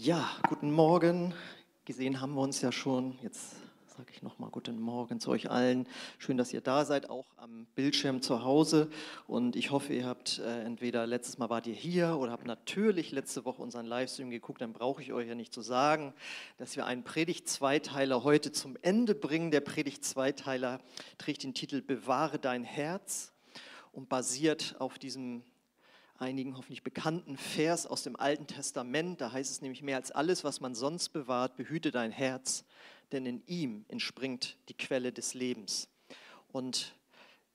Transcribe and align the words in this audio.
Ja, 0.00 0.30
guten 0.48 0.70
Morgen. 0.70 1.34
Gesehen 1.84 2.20
haben 2.20 2.34
wir 2.34 2.42
uns 2.42 2.60
ja 2.60 2.70
schon. 2.70 3.18
Jetzt 3.20 3.56
sage 3.96 4.12
ich 4.12 4.22
nochmal 4.22 4.48
guten 4.48 4.80
Morgen 4.80 5.18
zu 5.18 5.28
euch 5.28 5.50
allen. 5.50 5.88
Schön, 6.18 6.36
dass 6.36 6.52
ihr 6.52 6.60
da 6.60 6.84
seid, 6.84 7.10
auch 7.10 7.26
am 7.36 7.66
Bildschirm 7.74 8.22
zu 8.22 8.44
Hause. 8.44 8.90
Und 9.26 9.56
ich 9.56 9.72
hoffe, 9.72 9.92
ihr 9.92 10.06
habt 10.06 10.38
äh, 10.38 10.62
entweder 10.62 11.04
letztes 11.04 11.38
Mal 11.38 11.50
wart 11.50 11.66
ihr 11.66 11.74
hier 11.74 12.16
oder 12.16 12.30
habt 12.30 12.46
natürlich 12.46 13.10
letzte 13.10 13.44
Woche 13.44 13.60
unseren 13.60 13.86
Livestream 13.86 14.30
geguckt. 14.30 14.60
Dann 14.60 14.72
brauche 14.72 15.02
ich 15.02 15.12
euch 15.12 15.26
ja 15.26 15.34
nicht 15.34 15.52
zu 15.52 15.62
sagen, 15.62 16.14
dass 16.58 16.76
wir 16.76 16.86
einen 16.86 17.02
Predigt-Zweiteiler 17.02 18.22
heute 18.22 18.52
zum 18.52 18.76
Ende 18.82 19.16
bringen. 19.16 19.50
Der 19.50 19.62
Predigt-Zweiteiler 19.62 20.80
trägt 21.18 21.42
den 21.42 21.54
Titel 21.54 21.82
Bewahre 21.82 22.38
dein 22.38 22.62
Herz 22.62 23.32
und 23.90 24.08
basiert 24.08 24.76
auf 24.78 24.96
diesem 25.00 25.42
einigen 26.18 26.56
hoffentlich 26.56 26.82
bekannten 26.82 27.36
Vers 27.36 27.86
aus 27.86 28.02
dem 28.02 28.16
Alten 28.16 28.46
Testament. 28.46 29.20
Da 29.20 29.32
heißt 29.32 29.50
es 29.50 29.62
nämlich 29.62 29.82
mehr 29.82 29.96
als 29.96 30.10
alles, 30.10 30.44
was 30.44 30.60
man 30.60 30.74
sonst 30.74 31.10
bewahrt, 31.10 31.56
behüte 31.56 31.90
dein 31.90 32.10
Herz, 32.10 32.64
denn 33.12 33.24
in 33.24 33.42
ihm 33.46 33.84
entspringt 33.88 34.56
die 34.68 34.74
Quelle 34.74 35.12
des 35.12 35.34
Lebens. 35.34 35.88
Und 36.48 36.94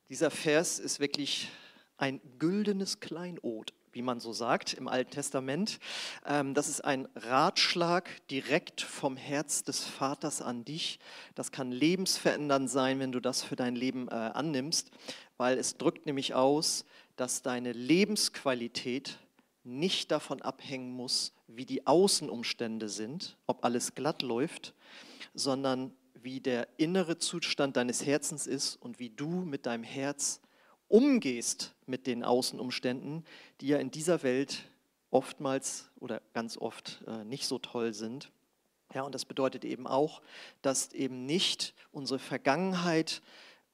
dieser 0.10 0.32
Vers 0.32 0.80
ist 0.80 1.00
wirklich 1.00 1.50
ein 1.98 2.22
güldenes 2.40 3.00
Kleinod, 3.00 3.74
wie 3.92 4.02
man 4.02 4.20
so 4.20 4.34
sagt 4.34 4.74
im 4.74 4.88
Alten 4.88 5.12
Testament. 5.12 5.80
Ähm, 6.26 6.54
das 6.54 6.68
ist 6.68 6.84
ein 6.84 7.08
Ratschlag 7.16 8.10
direkt 8.28 8.82
vom 8.82 9.18
Herz 9.18 9.64
des 9.64 9.84
Vaters 9.84 10.42
an 10.42 10.66
dich. 10.66 11.00
Das 11.36 11.52
kann 11.52 11.72
lebensverändernd 11.72 12.70
sein, 12.70 13.00
wenn 13.00 13.12
du 13.12 13.20
das 13.20 13.44
für 13.44 13.56
dein 13.56 13.76
Leben 13.76 14.08
äh, 14.08 14.14
annimmst, 14.14 14.92
weil 15.38 15.58
es 15.58 15.78
drückt 15.78 16.06
nämlich 16.06 16.34
aus, 16.34 16.86
dass 17.16 17.42
deine 17.42 17.72
Lebensqualität 17.72 19.20
nicht 19.64 20.12
davon 20.12 20.42
abhängen 20.42 20.92
muss, 20.92 21.34
wie 21.48 21.66
die 21.66 21.88
Außenumstände 21.88 22.90
sind, 22.90 23.38
ob 23.48 23.64
alles 23.64 23.96
glatt 23.96 24.22
läuft, 24.22 24.74
sondern 25.34 25.94
wie 26.14 26.40
der 26.40 26.68
innere 26.78 27.18
Zustand 27.18 27.78
deines 27.78 28.06
Herzens 28.06 28.48
ist 28.48 28.76
und 28.76 29.00
wie 29.00 29.10
du 29.10 29.28
mit 29.28 29.66
deinem 29.66 29.84
Herz 29.84 30.42
umgehst 30.88 31.74
mit 31.86 32.08
den 32.08 32.24
Außenumständen, 32.24 33.26
die 33.62 33.68
ja 33.68 33.78
in 33.78 33.92
dieser 33.92 34.24
Welt 34.24 34.70
oftmals 35.10 35.90
oder 36.00 36.22
ganz 36.34 36.58
oft 36.58 37.04
äh, 37.08 37.24
nicht 37.24 37.48
so 37.48 37.60
toll 37.60 37.94
sind. 37.94 38.32
Ja, 38.94 39.04
und 39.04 39.16
das 39.16 39.26
bedeutet 39.26 39.66
eben 39.66 39.88
auch, 39.88 40.22
dass 40.62 40.94
eben 40.94 41.26
nicht 41.26 41.74
unsere 41.92 42.20
Vergangenheit 42.20 43.22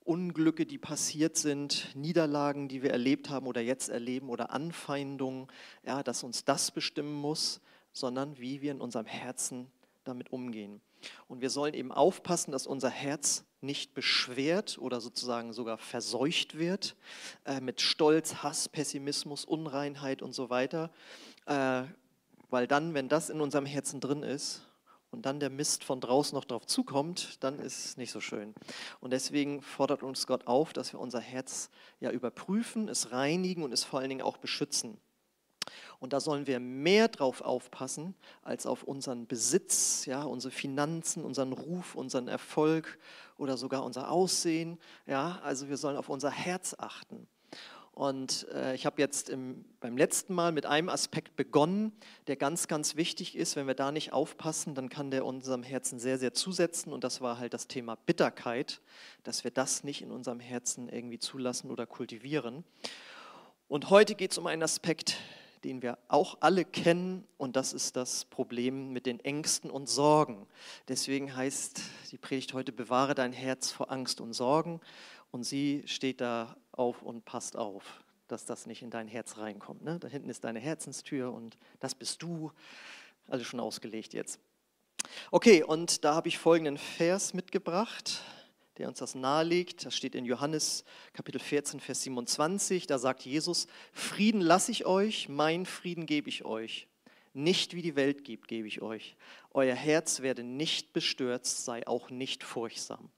Unglücke, 0.10 0.66
die 0.66 0.80
passiert 0.80 1.38
sind, 1.38 1.96
Niederlagen, 1.96 2.68
die 2.68 2.82
wir 2.82 2.90
erlebt 2.90 3.30
haben 3.30 3.46
oder 3.46 3.62
jetzt 3.62 3.90
erleben 3.90 4.30
oder 4.30 4.50
Anfeindungen, 4.50 5.46
ja, 5.86 6.02
dass 6.02 6.24
uns 6.24 6.44
das 6.44 6.72
bestimmen 6.72 7.14
muss, 7.14 7.62
sondern 7.94 8.40
wie 8.40 8.62
wir 8.62 8.72
in 8.72 8.82
unserem 8.82 9.06
Herzen 9.06 9.68
damit 10.06 10.34
umgehen. 10.34 10.82
Und 11.28 11.42
wir 11.42 11.52
sollen 11.52 11.76
eben 11.76 11.92
aufpassen, 11.92 12.52
dass 12.52 12.66
unser 12.66 12.90
Herz 12.90 13.46
nicht 13.62 13.94
beschwert 13.94 14.80
oder 14.80 15.00
sozusagen 15.00 15.54
sogar 15.54 15.78
verseucht 15.78 16.58
wird 16.58 16.96
äh, 17.46 17.62
mit 17.62 17.80
Stolz, 17.80 18.38
Hass, 18.42 18.68
Pessimismus, 18.68 19.46
Unreinheit 19.46 20.24
und 20.24 20.34
so 20.34 20.50
weiter. 20.50 20.90
Äh, 21.46 21.84
weil 22.50 22.66
dann, 22.66 22.96
wenn 22.96 23.10
das 23.10 23.30
in 23.30 23.42
unserem 23.42 23.68
Herzen 23.68 24.00
drin 24.00 24.24
ist, 24.24 24.66
und 25.12 25.26
dann 25.26 25.40
der 25.40 25.50
Mist 25.50 25.84
von 25.84 26.02
draußen 26.02 26.36
noch 26.36 26.46
drauf 26.46 26.66
zukommt, 26.66 27.44
dann 27.44 27.60
ist 27.60 27.86
es 27.86 27.98
nicht 27.98 28.12
so 28.12 28.22
schön. 28.22 28.54
Und 29.00 29.12
deswegen 29.12 29.62
fordert 29.62 30.04
uns 30.04 30.28
Gott 30.28 30.48
auf, 30.48 30.74
dass 30.74 30.94
wir 30.94 31.00
unser 31.00 31.20
Herz 31.20 31.70
ja 32.00 32.12
überprüfen, 32.12 32.88
es 32.88 33.12
reinigen 33.12 33.64
und 33.64 33.72
es 33.72 33.84
vor 33.84 34.00
allen 34.00 34.10
Dingen 34.10 34.22
auch 34.22 34.38
beschützen. 34.38 34.98
Und 36.00 36.14
da 36.14 36.20
sollen 36.20 36.48
wir 36.48 36.60
mehr 36.60 37.10
drauf 37.10 37.42
aufpassen 37.42 38.16
als 38.42 38.66
auf 38.66 38.84
unseren 38.84 39.28
Besitz, 39.28 40.06
ja, 40.06 40.24
unsere 40.24 40.52
Finanzen, 40.52 41.24
unseren 41.26 41.52
Ruf, 41.52 41.96
unseren 41.96 42.28
Erfolg 42.28 42.98
oder 43.38 43.58
sogar 43.58 43.84
unser 43.84 44.10
Aussehen. 44.10 44.80
Ja, 45.06 45.40
also 45.44 45.68
wir 45.68 45.78
sollen 45.78 45.98
auf 45.98 46.10
unser 46.10 46.32
Herz 46.32 46.76
achten. 46.78 47.28
Und 48.00 48.48
äh, 48.54 48.76
ich 48.76 48.86
habe 48.86 49.02
jetzt 49.02 49.30
im, 49.30 49.66
beim 49.82 49.98
letzten 49.98 50.34
Mal 50.34 50.54
mit 50.54 50.66
einem 50.66 50.88
Aspekt 50.88 51.36
begonnen, 51.36 51.92
der 52.28 52.38
ganz, 52.38 52.70
ganz 52.70 52.96
wichtig 52.96 53.36
ist. 53.36 53.58
Wenn 53.58 53.68
wir 53.68 53.74
da 53.74 53.92
nicht 53.92 54.14
aufpassen, 54.14 54.74
dann 54.74 54.88
kann 54.88 55.12
der 55.12 55.26
unserem 55.26 55.64
Herzen 55.64 56.00
sehr, 56.00 56.18
sehr 56.18 56.34
zusetzen. 56.34 56.94
Und 56.94 57.04
das 57.04 57.20
war 57.20 57.40
halt 57.40 57.54
das 57.54 57.68
Thema 57.68 57.98
Bitterkeit, 58.06 58.80
dass 59.26 59.44
wir 59.44 59.52
das 59.52 59.84
nicht 59.84 60.02
in 60.02 60.12
unserem 60.12 60.40
Herzen 60.40 60.88
irgendwie 60.88 61.20
zulassen 61.20 61.72
oder 61.72 61.86
kultivieren. 61.86 62.64
Und 63.68 63.90
heute 63.90 64.16
geht 64.16 64.32
es 64.32 64.38
um 64.38 64.48
einen 64.48 64.64
Aspekt, 64.64 65.18
den 65.66 65.82
wir 65.82 65.98
auch 66.08 66.38
alle 66.40 66.64
kennen, 66.64 67.28
und 67.38 67.58
das 67.58 67.74
ist 67.74 67.98
das 67.98 68.24
Problem 68.24 68.94
mit 68.94 69.08
den 69.08 69.20
Ängsten 69.20 69.70
und 69.70 69.90
Sorgen. 69.90 70.48
Deswegen 70.88 71.36
heißt 71.36 71.82
die 72.14 72.18
Predigt 72.18 72.54
heute, 72.54 72.72
bewahre 72.72 73.14
dein 73.14 73.34
Herz 73.34 73.72
vor 73.72 73.92
Angst 73.92 74.22
und 74.22 74.32
Sorgen. 74.32 74.80
Und 75.32 75.44
sie 75.44 75.84
steht 75.86 76.22
da 76.22 76.56
auf 76.80 77.04
und 77.04 77.26
passt 77.26 77.56
auf, 77.56 78.04
dass 78.28 78.46
das 78.46 78.66
nicht 78.66 78.82
in 78.82 78.90
dein 78.90 79.08
Herz 79.08 79.38
reinkommt. 79.38 79.84
Ne? 79.84 80.00
Da 80.00 80.08
hinten 80.08 80.30
ist 80.30 80.44
deine 80.44 80.60
Herzenstür 80.60 81.32
und 81.32 81.58
das 81.80 81.94
bist 81.94 82.24
du. 82.24 82.52
Alles 83.28 83.46
schon 83.46 83.60
ausgelegt 83.60 84.14
jetzt. 84.14 84.40
Okay, 85.30 85.62
und 85.64 86.04
da 86.04 86.16
habe 86.16 86.28
ich 86.28 86.38
folgenden 86.38 86.78
Vers 86.78 87.34
mitgebracht, 87.34 88.22
der 88.78 88.88
uns 88.88 89.00
das 89.00 89.14
nahelegt. 89.14 89.86
Das 89.86 89.96
steht 89.96 90.16
in 90.16 90.26
Johannes 90.26 90.84
Kapitel 91.14 91.40
14, 91.40 91.80
Vers 91.80 92.04
27. 92.04 92.88
Da 92.88 92.98
sagt 92.98 93.24
Jesus, 93.24 93.68
Frieden 93.92 94.42
lasse 94.42 94.72
ich 94.72 94.86
euch, 94.86 95.30
mein 95.30 95.66
Frieden 95.66 96.06
gebe 96.06 96.30
ich 96.30 96.46
euch. 96.46 96.88
Nicht 97.34 97.76
wie 97.76 97.82
die 97.82 97.96
Welt 97.96 98.24
gibt, 98.24 98.48
gebe 98.48 98.68
ich 98.68 98.82
euch. 98.82 99.16
Euer 99.52 99.76
Herz 99.76 100.22
werde 100.22 100.44
nicht 100.44 100.94
bestürzt, 100.94 101.66
sei 101.66 101.86
auch 101.86 102.10
nicht 102.10 102.44
furchtsam. 102.44 103.10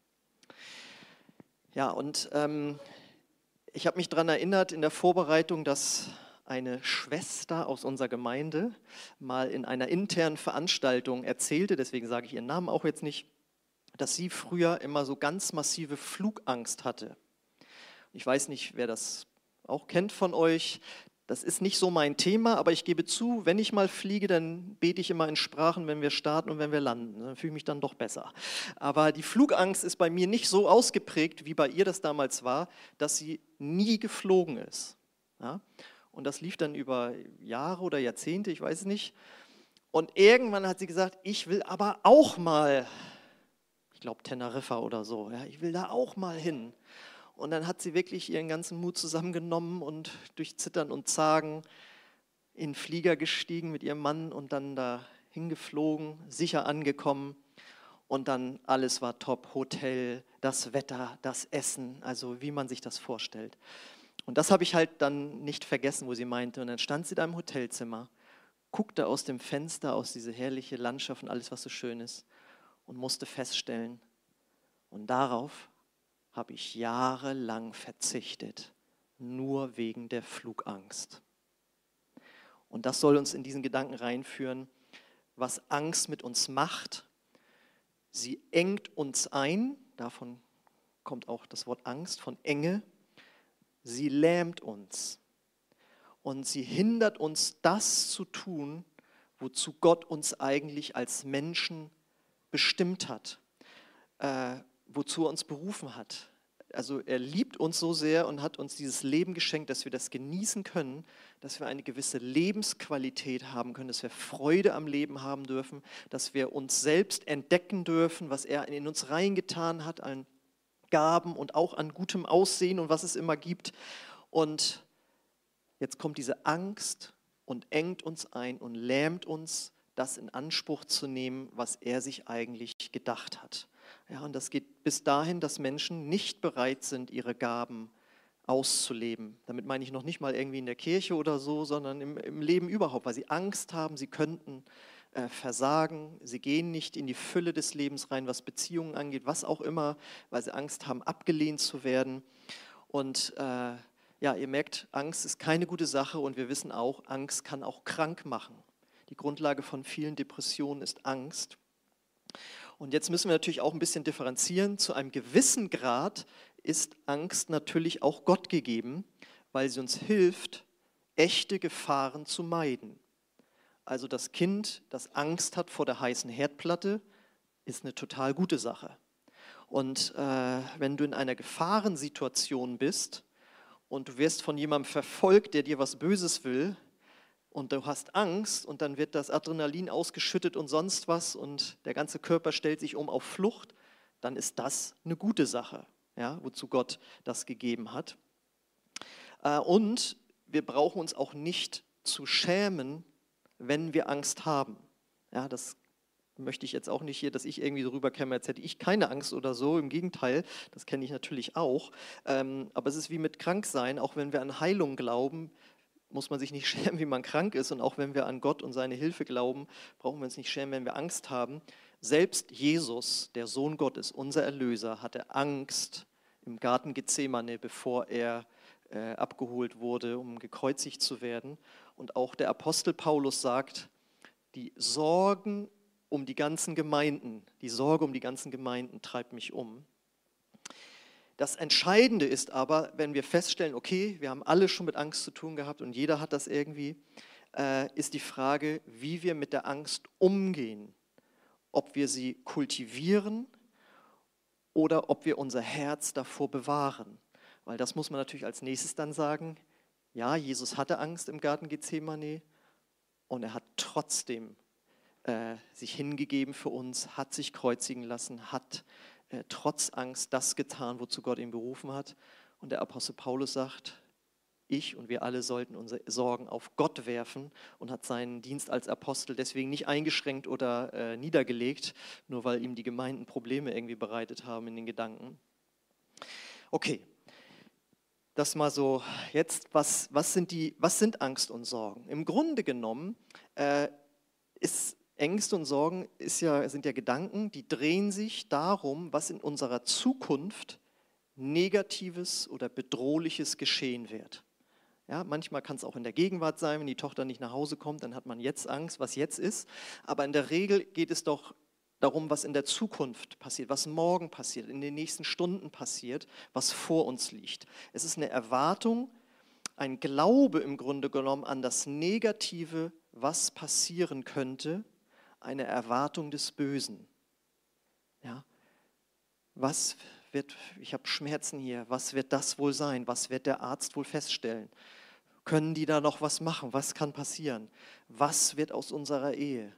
Ja, 1.73 1.89
und 1.89 2.29
ähm, 2.33 2.79
ich 3.73 3.87
habe 3.87 3.97
mich 3.97 4.09
daran 4.09 4.29
erinnert 4.29 4.71
in 4.71 4.81
der 4.81 4.89
Vorbereitung, 4.89 5.63
dass 5.63 6.09
eine 6.45 6.83
Schwester 6.83 7.67
aus 7.67 7.85
unserer 7.85 8.09
Gemeinde 8.09 8.75
mal 9.19 9.49
in 9.49 9.63
einer 9.63 9.87
internen 9.87 10.37
Veranstaltung 10.37 11.23
erzählte, 11.23 11.77
deswegen 11.77 12.07
sage 12.07 12.25
ich 12.25 12.33
ihren 12.33 12.45
Namen 12.45 12.67
auch 12.67 12.83
jetzt 12.83 13.03
nicht, 13.03 13.27
dass 13.97 14.15
sie 14.15 14.29
früher 14.29 14.81
immer 14.81 15.05
so 15.05 15.15
ganz 15.15 15.53
massive 15.53 15.95
Flugangst 15.95 16.83
hatte. 16.83 17.15
Ich 18.11 18.25
weiß 18.25 18.49
nicht, 18.49 18.75
wer 18.75 18.87
das 18.87 19.27
auch 19.67 19.87
kennt 19.87 20.11
von 20.11 20.33
euch. 20.33 20.81
Das 21.31 21.45
ist 21.45 21.61
nicht 21.61 21.77
so 21.77 21.89
mein 21.89 22.17
Thema, 22.17 22.57
aber 22.57 22.73
ich 22.73 22.83
gebe 22.83 23.05
zu, 23.05 23.45
wenn 23.45 23.57
ich 23.57 23.71
mal 23.71 23.87
fliege, 23.87 24.27
dann 24.27 24.75
bete 24.81 24.99
ich 24.99 25.09
immer 25.09 25.29
in 25.29 25.37
Sprachen, 25.37 25.87
wenn 25.87 26.01
wir 26.01 26.09
starten 26.09 26.49
und 26.49 26.59
wenn 26.59 26.73
wir 26.73 26.81
landen. 26.81 27.21
Dann 27.23 27.37
fühle 27.37 27.51
ich 27.51 27.53
mich 27.53 27.63
dann 27.63 27.79
doch 27.79 27.93
besser. 27.93 28.33
Aber 28.75 29.13
die 29.13 29.23
Flugangst 29.23 29.85
ist 29.85 29.95
bei 29.95 30.09
mir 30.09 30.27
nicht 30.27 30.49
so 30.49 30.67
ausgeprägt, 30.67 31.45
wie 31.45 31.53
bei 31.53 31.69
ihr 31.69 31.85
das 31.85 32.01
damals 32.01 32.43
war, 32.43 32.67
dass 32.97 33.15
sie 33.15 33.39
nie 33.59 33.97
geflogen 33.97 34.57
ist. 34.57 34.97
Ja? 35.39 35.61
Und 36.11 36.25
das 36.25 36.41
lief 36.41 36.57
dann 36.57 36.75
über 36.75 37.13
Jahre 37.39 37.83
oder 37.83 37.97
Jahrzehnte, 37.97 38.51
ich 38.51 38.59
weiß 38.59 38.81
es 38.81 38.85
nicht. 38.85 39.13
Und 39.91 40.11
irgendwann 40.15 40.67
hat 40.67 40.79
sie 40.79 40.87
gesagt, 40.87 41.17
ich 41.23 41.47
will 41.47 41.63
aber 41.63 42.01
auch 42.03 42.37
mal, 42.37 42.85
ich 43.93 44.01
glaube 44.01 44.21
Teneriffa 44.21 44.79
oder 44.79 45.05
so, 45.05 45.31
ja, 45.31 45.45
ich 45.45 45.61
will 45.61 45.71
da 45.71 45.91
auch 45.91 46.17
mal 46.17 46.35
hin. 46.35 46.73
Und 47.41 47.49
dann 47.49 47.65
hat 47.65 47.81
sie 47.81 47.95
wirklich 47.95 48.29
ihren 48.29 48.47
ganzen 48.47 48.79
Mut 48.79 48.99
zusammengenommen 48.99 49.81
und 49.81 50.11
durch 50.35 50.57
Zittern 50.57 50.91
und 50.91 51.07
Zagen 51.07 51.63
in 52.53 52.75
Flieger 52.75 53.15
gestiegen 53.15 53.71
mit 53.71 53.81
ihrem 53.81 53.97
Mann 53.97 54.31
und 54.31 54.53
dann 54.53 54.75
da 54.75 55.03
hingeflogen, 55.31 56.19
sicher 56.29 56.67
angekommen. 56.67 57.35
Und 58.07 58.27
dann 58.27 58.59
alles 58.67 59.01
war 59.01 59.17
top, 59.17 59.55
Hotel, 59.55 60.23
das 60.39 60.73
Wetter, 60.73 61.17
das 61.23 61.45
Essen, 61.45 61.97
also 62.01 62.43
wie 62.43 62.51
man 62.51 62.67
sich 62.67 62.79
das 62.79 62.99
vorstellt. 62.99 63.57
Und 64.25 64.37
das 64.37 64.51
habe 64.51 64.61
ich 64.61 64.75
halt 64.75 65.01
dann 65.01 65.43
nicht 65.43 65.65
vergessen, 65.65 66.07
wo 66.07 66.13
sie 66.13 66.25
meinte. 66.25 66.61
Und 66.61 66.67
dann 66.67 66.77
stand 66.77 67.07
sie 67.07 67.15
da 67.15 67.23
im 67.23 67.35
Hotelzimmer, 67.35 68.07
guckte 68.69 69.07
aus 69.07 69.23
dem 69.23 69.39
Fenster, 69.39 69.95
aus 69.95 70.13
diese 70.13 70.31
herrliche 70.31 70.75
Landschaft 70.75 71.23
und 71.23 71.29
alles, 71.29 71.51
was 71.51 71.63
so 71.63 71.69
schön 71.69 72.01
ist, 72.01 72.23
und 72.85 72.97
musste 72.97 73.25
feststellen, 73.25 73.99
und 74.91 75.07
darauf 75.07 75.70
habe 76.33 76.53
ich 76.53 76.75
jahrelang 76.75 77.73
verzichtet, 77.73 78.73
nur 79.17 79.77
wegen 79.77 80.09
der 80.09 80.23
Flugangst. 80.23 81.21
Und 82.69 82.85
das 82.85 83.01
soll 83.01 83.17
uns 83.17 83.33
in 83.33 83.43
diesen 83.43 83.61
Gedanken 83.61 83.95
reinführen, 83.95 84.69
was 85.35 85.61
Angst 85.69 86.07
mit 86.07 86.23
uns 86.23 86.47
macht. 86.47 87.05
Sie 88.11 88.41
engt 88.51 88.95
uns 88.97 89.27
ein, 89.27 89.77
davon 89.97 90.39
kommt 91.03 91.27
auch 91.27 91.45
das 91.45 91.67
Wort 91.67 91.85
Angst, 91.85 92.21
von 92.21 92.37
Enge. 92.43 92.81
Sie 93.83 94.09
lähmt 94.09 94.61
uns 94.61 95.19
und 96.23 96.45
sie 96.45 96.61
hindert 96.61 97.17
uns, 97.17 97.57
das 97.61 98.09
zu 98.09 98.25
tun, 98.25 98.85
wozu 99.39 99.73
Gott 99.73 100.05
uns 100.05 100.39
eigentlich 100.39 100.95
als 100.95 101.23
Menschen 101.23 101.89
bestimmt 102.51 103.09
hat. 103.09 103.39
Äh, 104.19 104.57
wozu 104.93 105.25
er 105.25 105.29
uns 105.29 105.43
berufen 105.43 105.95
hat. 105.95 106.29
also 106.73 107.01
er 107.01 107.19
liebt 107.19 107.57
uns 107.57 107.79
so 107.79 107.93
sehr 107.93 108.27
und 108.27 108.41
hat 108.41 108.57
uns 108.57 108.75
dieses 108.75 109.03
Leben 109.03 109.33
geschenkt, 109.33 109.69
dass 109.69 109.83
wir 109.83 109.91
das 109.91 110.09
genießen 110.09 110.63
können, 110.63 111.05
dass 111.41 111.59
wir 111.59 111.67
eine 111.67 111.83
gewisse 111.83 112.17
Lebensqualität 112.17 113.51
haben 113.51 113.73
können, 113.73 113.89
dass 113.89 114.03
wir 114.03 114.09
Freude 114.09 114.73
am 114.73 114.87
Leben 114.87 115.21
haben 115.21 115.45
dürfen, 115.45 115.83
dass 116.09 116.33
wir 116.33 116.53
uns 116.53 116.81
selbst 116.81 117.27
entdecken 117.27 117.83
dürfen, 117.83 118.29
was 118.29 118.45
er 118.45 118.67
in 118.67 118.87
uns 118.87 119.09
reingetan 119.09 119.83
hat 119.85 120.01
an 120.01 120.25
Gaben 120.91 121.35
und 121.35 121.55
auch 121.55 121.73
an 121.73 121.93
gutem 121.93 122.25
Aussehen 122.25 122.79
und 122.79 122.89
was 122.89 123.03
es 123.03 123.15
immer 123.15 123.35
gibt. 123.35 123.73
Und 124.29 124.83
jetzt 125.79 125.97
kommt 125.97 126.17
diese 126.17 126.45
Angst 126.45 127.13
und 127.45 127.65
engt 127.69 128.03
uns 128.03 128.31
ein 128.33 128.57
und 128.57 128.75
lähmt 128.75 129.25
uns, 129.25 129.73
das 129.95 130.17
in 130.17 130.29
Anspruch 130.29 130.85
zu 130.85 131.07
nehmen, 131.07 131.49
was 131.51 131.75
er 131.75 132.01
sich 132.01 132.27
eigentlich 132.27 132.91
gedacht 132.91 133.41
hat. 133.41 133.67
Ja, 134.11 134.19
und 134.25 134.33
das 134.33 134.49
geht 134.49 134.83
bis 134.83 135.03
dahin, 135.03 135.39
dass 135.39 135.57
Menschen 135.57 136.09
nicht 136.09 136.41
bereit 136.41 136.83
sind, 136.83 137.11
ihre 137.11 137.33
Gaben 137.33 137.89
auszuleben. 138.45 139.37
Damit 139.45 139.65
meine 139.65 139.85
ich 139.85 139.93
noch 139.93 140.03
nicht 140.03 140.19
mal 140.19 140.35
irgendwie 140.35 140.59
in 140.59 140.65
der 140.65 140.75
Kirche 140.75 141.15
oder 141.15 141.39
so, 141.39 141.63
sondern 141.63 142.01
im, 142.01 142.17
im 142.17 142.41
Leben 142.41 142.67
überhaupt, 142.67 143.05
weil 143.05 143.13
sie 143.13 143.29
Angst 143.29 143.71
haben, 143.71 143.95
sie 143.95 144.07
könnten 144.07 144.65
äh, 145.13 145.29
versagen, 145.29 146.19
sie 146.25 146.39
gehen 146.39 146.71
nicht 146.71 146.97
in 146.97 147.07
die 147.07 147.13
Fülle 147.13 147.53
des 147.53 147.73
Lebens 147.73 148.11
rein, 148.11 148.27
was 148.27 148.41
Beziehungen 148.41 148.95
angeht, 148.95 149.21
was 149.25 149.45
auch 149.45 149.61
immer, 149.61 149.95
weil 150.29 150.41
sie 150.41 150.53
Angst 150.53 150.87
haben, 150.87 151.01
abgelehnt 151.03 151.61
zu 151.61 151.85
werden. 151.85 152.21
Und 152.89 153.33
äh, 153.37 153.75
ja, 154.19 154.35
ihr 154.35 154.47
merkt, 154.49 154.89
Angst 154.91 155.23
ist 155.23 155.39
keine 155.39 155.65
gute 155.65 155.85
Sache 155.85 156.19
und 156.19 156.35
wir 156.35 156.49
wissen 156.49 156.73
auch, 156.73 157.01
Angst 157.05 157.45
kann 157.45 157.63
auch 157.63 157.85
krank 157.85 158.25
machen. 158.25 158.55
Die 159.07 159.15
Grundlage 159.15 159.61
von 159.61 159.85
vielen 159.85 160.17
Depressionen 160.17 160.81
ist 160.81 161.05
Angst. 161.05 161.57
Und 162.81 162.93
jetzt 162.93 163.11
müssen 163.11 163.29
wir 163.29 163.35
natürlich 163.35 163.61
auch 163.61 163.73
ein 163.73 163.79
bisschen 163.79 164.03
differenzieren. 164.03 164.79
Zu 164.79 164.95
einem 164.95 165.11
gewissen 165.11 165.69
Grad 165.69 166.25
ist 166.63 166.97
Angst 167.05 167.51
natürlich 167.51 168.01
auch 168.01 168.25
Gott 168.25 168.49
gegeben, 168.49 169.03
weil 169.51 169.69
sie 169.69 169.79
uns 169.79 169.95
hilft, 169.95 170.65
echte 171.15 171.59
Gefahren 171.59 172.25
zu 172.25 172.41
meiden. 172.41 172.99
Also 173.85 174.07
das 174.07 174.31
Kind, 174.31 174.81
das 174.89 175.13
Angst 175.13 175.57
hat 175.57 175.69
vor 175.69 175.85
der 175.85 175.99
heißen 175.99 176.27
Herdplatte, 176.31 177.01
ist 177.65 177.83
eine 177.83 177.93
total 177.93 178.33
gute 178.33 178.57
Sache. 178.57 178.97
Und 179.67 180.15
äh, 180.15 180.61
wenn 180.79 180.97
du 180.97 181.03
in 181.03 181.13
einer 181.13 181.35
Gefahrensituation 181.35 182.79
bist 182.79 183.23
und 183.89 184.09
du 184.09 184.17
wirst 184.17 184.41
von 184.41 184.57
jemandem 184.57 184.91
verfolgt, 184.91 185.53
der 185.53 185.61
dir 185.61 185.77
was 185.77 185.97
Böses 185.97 186.43
will, 186.43 186.75
und 187.51 187.71
du 187.71 187.85
hast 187.85 188.15
Angst 188.15 188.65
und 188.65 188.81
dann 188.81 188.97
wird 188.97 189.15
das 189.15 189.29
Adrenalin 189.29 189.89
ausgeschüttet 189.89 190.55
und 190.55 190.67
sonst 190.67 191.07
was 191.07 191.35
und 191.35 191.77
der 191.85 191.93
ganze 191.93 192.19
Körper 192.19 192.51
stellt 192.51 192.79
sich 192.79 192.95
um 192.95 193.09
auf 193.09 193.23
Flucht, 193.23 193.75
dann 194.21 194.35
ist 194.35 194.59
das 194.59 194.95
eine 195.03 195.15
gute 195.15 195.45
Sache, 195.45 195.85
ja, 196.15 196.39
wozu 196.43 196.67
Gott 196.67 196.99
das 197.23 197.45
gegeben 197.45 197.93
hat. 197.93 198.17
Äh, 199.43 199.59
und 199.59 200.17
wir 200.47 200.65
brauchen 200.65 200.99
uns 200.99 201.13
auch 201.13 201.33
nicht 201.33 201.83
zu 202.03 202.25
schämen, 202.25 203.03
wenn 203.57 203.93
wir 203.93 204.09
Angst 204.09 204.45
haben. 204.45 204.77
Ja, 205.31 205.47
das 205.47 205.77
möchte 206.37 206.65
ich 206.65 206.71
jetzt 206.71 206.89
auch 206.89 207.03
nicht 207.03 207.17
hier, 207.17 207.31
dass 207.31 207.45
ich 207.45 207.61
irgendwie 207.61 207.83
so 207.83 207.89
rüberkäme, 207.89 208.35
als 208.35 208.47
hätte 208.47 208.61
ich 208.61 208.79
keine 208.79 209.09
Angst 209.09 209.33
oder 209.33 209.53
so. 209.53 209.77
Im 209.77 209.89
Gegenteil, 209.89 210.43
das 210.71 210.85
kenne 210.85 211.05
ich 211.05 211.11
natürlich 211.11 211.55
auch. 211.55 211.91
Ähm, 212.25 212.71
aber 212.73 212.89
es 212.89 212.95
ist 212.95 213.09
wie 213.09 213.19
mit 213.19 213.39
Kranksein, 213.39 213.99
auch 213.99 214.15
wenn 214.15 214.33
wir 214.33 214.41
an 214.41 214.59
Heilung 214.59 214.95
glauben, 214.95 215.51
muss 216.13 216.29
man 216.29 216.39
sich 216.39 216.51
nicht 216.51 216.67
schämen, 216.69 216.99
wie 216.99 217.05
man 217.05 217.21
krank 217.21 217.55
ist. 217.55 217.71
Und 217.71 217.81
auch 217.81 217.97
wenn 217.97 218.13
wir 218.13 218.25
an 218.25 218.41
Gott 218.41 218.63
und 218.63 218.73
seine 218.73 218.95
Hilfe 218.95 219.25
glauben, 219.25 219.67
brauchen 219.99 220.19
wir 220.19 220.25
uns 220.25 220.37
nicht 220.37 220.49
schämen, 220.49 220.71
wenn 220.71 220.85
wir 220.85 220.95
Angst 220.95 221.29
haben. 221.29 221.61
Selbst 221.99 222.51
Jesus, 222.51 223.31
der 223.35 223.47
Sohn 223.47 223.77
Gottes, 223.77 224.11
unser 224.11 224.43
Erlöser, 224.43 225.01
hatte 225.01 225.29
Angst 225.29 226.07
im 226.45 226.59
Garten 226.59 226.93
Gethsemane, 226.93 227.59
bevor 227.59 228.07
er 228.07 228.45
äh, 228.89 229.13
abgeholt 229.13 229.79
wurde, 229.79 230.17
um 230.17 230.39
gekreuzigt 230.39 231.01
zu 231.01 231.21
werden. 231.21 231.57
Und 231.95 232.15
auch 232.15 232.35
der 232.35 232.49
Apostel 232.49 232.93
Paulus 232.93 233.41
sagt, 233.41 233.89
die 234.55 234.73
Sorgen 234.75 235.69
um 236.09 236.25
die 236.25 236.35
ganzen 236.35 236.75
Gemeinden, 236.75 237.43
die 237.61 237.69
Sorge 237.69 238.03
um 238.03 238.11
die 238.11 238.19
ganzen 238.19 238.51
Gemeinden 238.51 239.01
treibt 239.01 239.31
mich 239.31 239.53
um. 239.53 239.85
Das 241.41 241.55
Entscheidende 241.55 242.27
ist 242.27 242.51
aber, 242.51 242.93
wenn 242.97 243.15
wir 243.15 243.23
feststellen, 243.23 243.73
okay, 243.73 244.15
wir 244.19 244.29
haben 244.29 244.43
alle 244.43 244.69
schon 244.69 244.85
mit 244.85 244.95
Angst 244.95 245.23
zu 245.23 245.31
tun 245.31 245.55
gehabt 245.55 245.81
und 245.81 245.95
jeder 245.95 246.19
hat 246.19 246.33
das 246.33 246.45
irgendwie, 246.45 246.95
äh, 247.57 247.91
ist 247.95 248.13
die 248.13 248.19
Frage, 248.19 248.79
wie 248.85 249.23
wir 249.23 249.33
mit 249.33 249.51
der 249.51 249.65
Angst 249.65 250.03
umgehen. 250.19 250.93
Ob 251.71 251.95
wir 251.95 252.07
sie 252.07 252.35
kultivieren 252.43 253.47
oder 254.73 255.09
ob 255.09 255.25
wir 255.25 255.39
unser 255.39 255.61
Herz 255.61 256.13
davor 256.13 256.51
bewahren. 256.51 257.17
Weil 257.65 257.77
das 257.77 257.95
muss 257.95 258.11
man 258.11 258.19
natürlich 258.19 258.45
als 258.45 258.61
nächstes 258.61 258.93
dann 258.93 259.11
sagen. 259.11 259.55
Ja, 260.13 260.35
Jesus 260.35 260.77
hatte 260.77 260.99
Angst 260.99 261.27
im 261.27 261.41
Garten 261.41 261.69
Gethsemane 261.69 262.43
und 263.27 263.41
er 263.41 263.55
hat 263.55 263.63
trotzdem 263.77 264.55
äh, 265.23 265.55
sich 265.73 265.95
hingegeben 265.95 266.53
für 266.53 266.69
uns, 266.69 267.17
hat 267.17 267.33
sich 267.33 267.51
kreuzigen 267.51 268.03
lassen, 268.03 268.51
hat 268.51 268.83
äh, 269.31 269.43
trotz 269.49 269.89
Angst 269.89 270.33
das 270.33 270.55
getan, 270.55 270.99
wozu 270.99 271.21
Gott 271.21 271.39
ihn 271.39 271.51
berufen 271.51 271.91
hat. 271.91 272.15
Und 272.59 272.71
der 272.71 272.81
Apostel 272.81 273.13
Paulus 273.13 273.53
sagt, 273.53 273.97
ich 274.67 274.95
und 274.95 275.09
wir 275.09 275.21
alle 275.23 275.43
sollten 275.43 275.75
unsere 275.75 276.01
Sorgen 276.05 276.47
auf 276.47 276.75
Gott 276.75 277.05
werfen 277.05 277.51
und 277.79 277.91
hat 277.91 278.05
seinen 278.05 278.41
Dienst 278.41 278.69
als 278.69 278.87
Apostel 278.87 279.35
deswegen 279.35 279.69
nicht 279.69 279.87
eingeschränkt 279.87 280.47
oder 280.47 280.93
äh, 280.93 281.17
niedergelegt, 281.17 281.93
nur 282.27 282.45
weil 282.45 282.63
ihm 282.63 282.75
die 282.75 282.83
Gemeinden 282.83 283.25
Probleme 283.25 283.73
irgendwie 283.73 283.95
bereitet 283.95 284.45
haben 284.45 284.67
in 284.67 284.75
den 284.75 284.85
Gedanken. 284.85 285.37
Okay, 286.71 287.01
das 288.33 288.55
mal 288.55 288.71
so 288.71 289.03
jetzt, 289.33 289.73
was, 289.73 290.07
was, 290.11 290.33
sind, 290.33 290.51
die, 290.51 290.75
was 290.79 290.99
sind 290.99 291.21
Angst 291.21 291.51
und 291.51 291.65
Sorgen? 291.65 292.07
Im 292.07 292.23
Grunde 292.23 292.63
genommen 292.63 293.17
äh, 293.55 293.89
ist 294.59 294.97
Ängste 295.21 295.55
und 295.55 295.65
Sorgen 295.65 296.09
ja, 296.19 296.67
sind 296.67 296.83
ja 296.83 296.91
Gedanken, 296.93 297.51
die 297.51 297.67
drehen 297.67 298.11
sich 298.11 298.49
darum, 298.49 299.13
was 299.13 299.29
in 299.29 299.39
unserer 299.39 299.83
Zukunft 299.83 300.79
Negatives 301.35 302.49
oder 302.49 302.69
Bedrohliches 302.69 303.57
geschehen 303.57 304.09
wird. 304.09 304.43
Ja, 305.07 305.23
manchmal 305.23 305.61
kann 305.61 305.75
es 305.75 305.83
auch 305.83 305.95
in 305.95 306.03
der 306.03 306.13
Gegenwart 306.13 306.57
sein, 306.57 306.79
wenn 306.79 306.87
die 306.87 306.95
Tochter 306.95 307.23
nicht 307.23 307.39
nach 307.39 307.51
Hause 307.51 307.77
kommt, 307.77 308.03
dann 308.03 308.15
hat 308.15 308.25
man 308.25 308.39
jetzt 308.39 308.67
Angst, 308.67 308.99
was 308.99 309.15
jetzt 309.15 309.37
ist. 309.37 309.69
Aber 310.03 310.25
in 310.25 310.33
der 310.33 310.49
Regel 310.49 310.83
geht 310.85 311.11
es 311.11 311.23
doch 311.23 311.53
darum, 311.99 312.31
was 312.31 312.43
in 312.43 312.53
der 312.53 312.65
Zukunft 312.65 313.37
passiert, 313.37 313.69
was 313.69 313.85
morgen 313.85 314.31
passiert, 314.31 314.69
in 314.69 314.81
den 314.81 314.95
nächsten 314.95 315.23
Stunden 315.23 315.69
passiert, 315.69 316.25
was 316.53 316.71
vor 316.71 317.05
uns 317.05 317.31
liegt. 317.31 317.67
Es 317.93 318.05
ist 318.05 318.17
eine 318.17 318.29
Erwartung, 318.29 319.11
ein 319.75 319.99
Glaube 319.99 320.59
im 320.59 320.77
Grunde 320.77 321.11
genommen 321.11 321.43
an 321.43 321.61
das 321.61 321.85
Negative, 321.85 322.91
was 323.11 323.51
passieren 323.51 324.23
könnte 324.23 324.83
eine 325.41 325.63
Erwartung 325.63 326.31
des 326.31 326.51
Bösen. 326.51 327.05
Ja? 328.23 328.45
Was 329.55 329.97
wird, 330.31 330.55
ich 330.79 330.93
habe 330.93 331.07
Schmerzen 331.07 331.59
hier, 331.59 331.85
was 331.89 332.13
wird 332.13 332.31
das 332.31 332.57
wohl 332.57 332.73
sein? 332.73 333.07
Was 333.07 333.29
wird 333.29 333.45
der 333.45 333.61
Arzt 333.61 333.95
wohl 333.95 334.05
feststellen? 334.05 334.69
Können 335.43 335.73
die 335.73 335.85
da 335.85 335.99
noch 335.99 336.21
was 336.21 336.39
machen? 336.39 336.71
Was 336.71 336.93
kann 336.93 337.13
passieren? 337.13 337.69
Was 338.07 338.55
wird 338.55 338.71
aus 338.71 338.91
unserer 338.91 339.33
Ehe? 339.33 339.73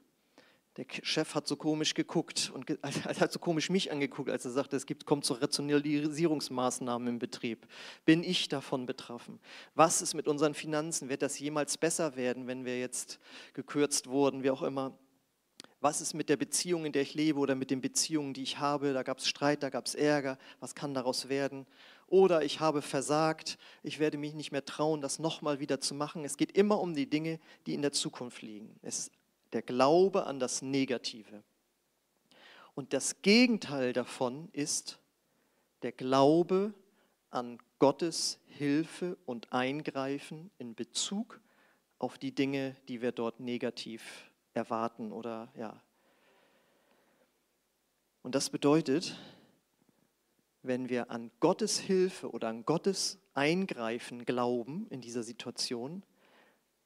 Der 0.76 0.86
Chef 1.02 1.36
hat 1.36 1.46
so 1.46 1.54
komisch 1.54 1.94
geguckt 1.94 2.50
und 2.52 2.66
ge 2.66 2.78
hat 2.82 3.32
so 3.32 3.38
komisch 3.38 3.70
mich 3.70 3.92
angeguckt, 3.92 4.28
als 4.28 4.44
er 4.44 4.50
sagte, 4.50 4.76
es 4.76 4.86
gibt, 4.86 5.06
kommt 5.06 5.24
zu 5.24 5.34
Rationalisierungsmaßnahmen 5.34 7.06
im 7.06 7.18
Betrieb. 7.20 7.66
Bin 8.04 8.24
ich 8.24 8.48
davon 8.48 8.84
betroffen? 8.84 9.38
Was 9.76 10.02
ist 10.02 10.14
mit 10.14 10.26
unseren 10.26 10.52
Finanzen? 10.52 11.08
Wird 11.08 11.22
das 11.22 11.38
jemals 11.38 11.78
besser 11.78 12.16
werden, 12.16 12.48
wenn 12.48 12.64
wir 12.64 12.78
jetzt 12.78 13.20
gekürzt 13.52 14.08
wurden, 14.08 14.42
wie 14.42 14.50
auch 14.50 14.62
immer? 14.62 14.98
Was 15.84 16.00
ist 16.00 16.14
mit 16.14 16.30
der 16.30 16.38
Beziehung, 16.38 16.86
in 16.86 16.92
der 16.92 17.02
ich 17.02 17.12
lebe 17.12 17.38
oder 17.38 17.54
mit 17.54 17.70
den 17.70 17.82
Beziehungen, 17.82 18.32
die 18.32 18.42
ich 18.42 18.58
habe? 18.58 18.94
Da 18.94 19.02
gab 19.02 19.18
es 19.18 19.28
Streit, 19.28 19.62
da 19.62 19.68
gab 19.68 19.84
es 19.84 19.94
Ärger. 19.94 20.38
Was 20.58 20.74
kann 20.74 20.94
daraus 20.94 21.28
werden? 21.28 21.66
Oder 22.06 22.42
ich 22.42 22.60
habe 22.60 22.80
versagt, 22.80 23.58
ich 23.82 23.98
werde 23.98 24.16
mich 24.16 24.32
nicht 24.32 24.50
mehr 24.50 24.64
trauen, 24.64 25.02
das 25.02 25.18
nochmal 25.18 25.60
wieder 25.60 25.82
zu 25.82 25.94
machen. 25.94 26.24
Es 26.24 26.38
geht 26.38 26.56
immer 26.56 26.80
um 26.80 26.94
die 26.94 27.04
Dinge, 27.04 27.38
die 27.66 27.74
in 27.74 27.82
der 27.82 27.92
Zukunft 27.92 28.40
liegen. 28.40 28.74
Es 28.80 28.98
ist 28.98 29.12
der 29.52 29.60
Glaube 29.60 30.24
an 30.24 30.40
das 30.40 30.62
Negative. 30.62 31.42
Und 32.74 32.94
das 32.94 33.20
Gegenteil 33.20 33.92
davon 33.92 34.48
ist 34.52 34.98
der 35.82 35.92
Glaube 35.92 36.72
an 37.28 37.58
Gottes 37.78 38.38
Hilfe 38.46 39.18
und 39.26 39.52
Eingreifen 39.52 40.50
in 40.56 40.74
Bezug 40.74 41.42
auf 41.98 42.16
die 42.16 42.34
Dinge, 42.34 42.74
die 42.88 43.02
wir 43.02 43.12
dort 43.12 43.38
negativ 43.38 44.30
erwarten 44.54 45.12
oder 45.12 45.52
ja. 45.56 45.80
Und 48.22 48.34
das 48.34 48.48
bedeutet, 48.48 49.18
wenn 50.62 50.88
wir 50.88 51.10
an 51.10 51.30
Gottes 51.40 51.78
Hilfe 51.78 52.30
oder 52.30 52.48
an 52.48 52.64
Gottes 52.64 53.18
Eingreifen 53.34 54.24
glauben 54.24 54.86
in 54.88 55.02
dieser 55.02 55.22
Situation, 55.22 56.02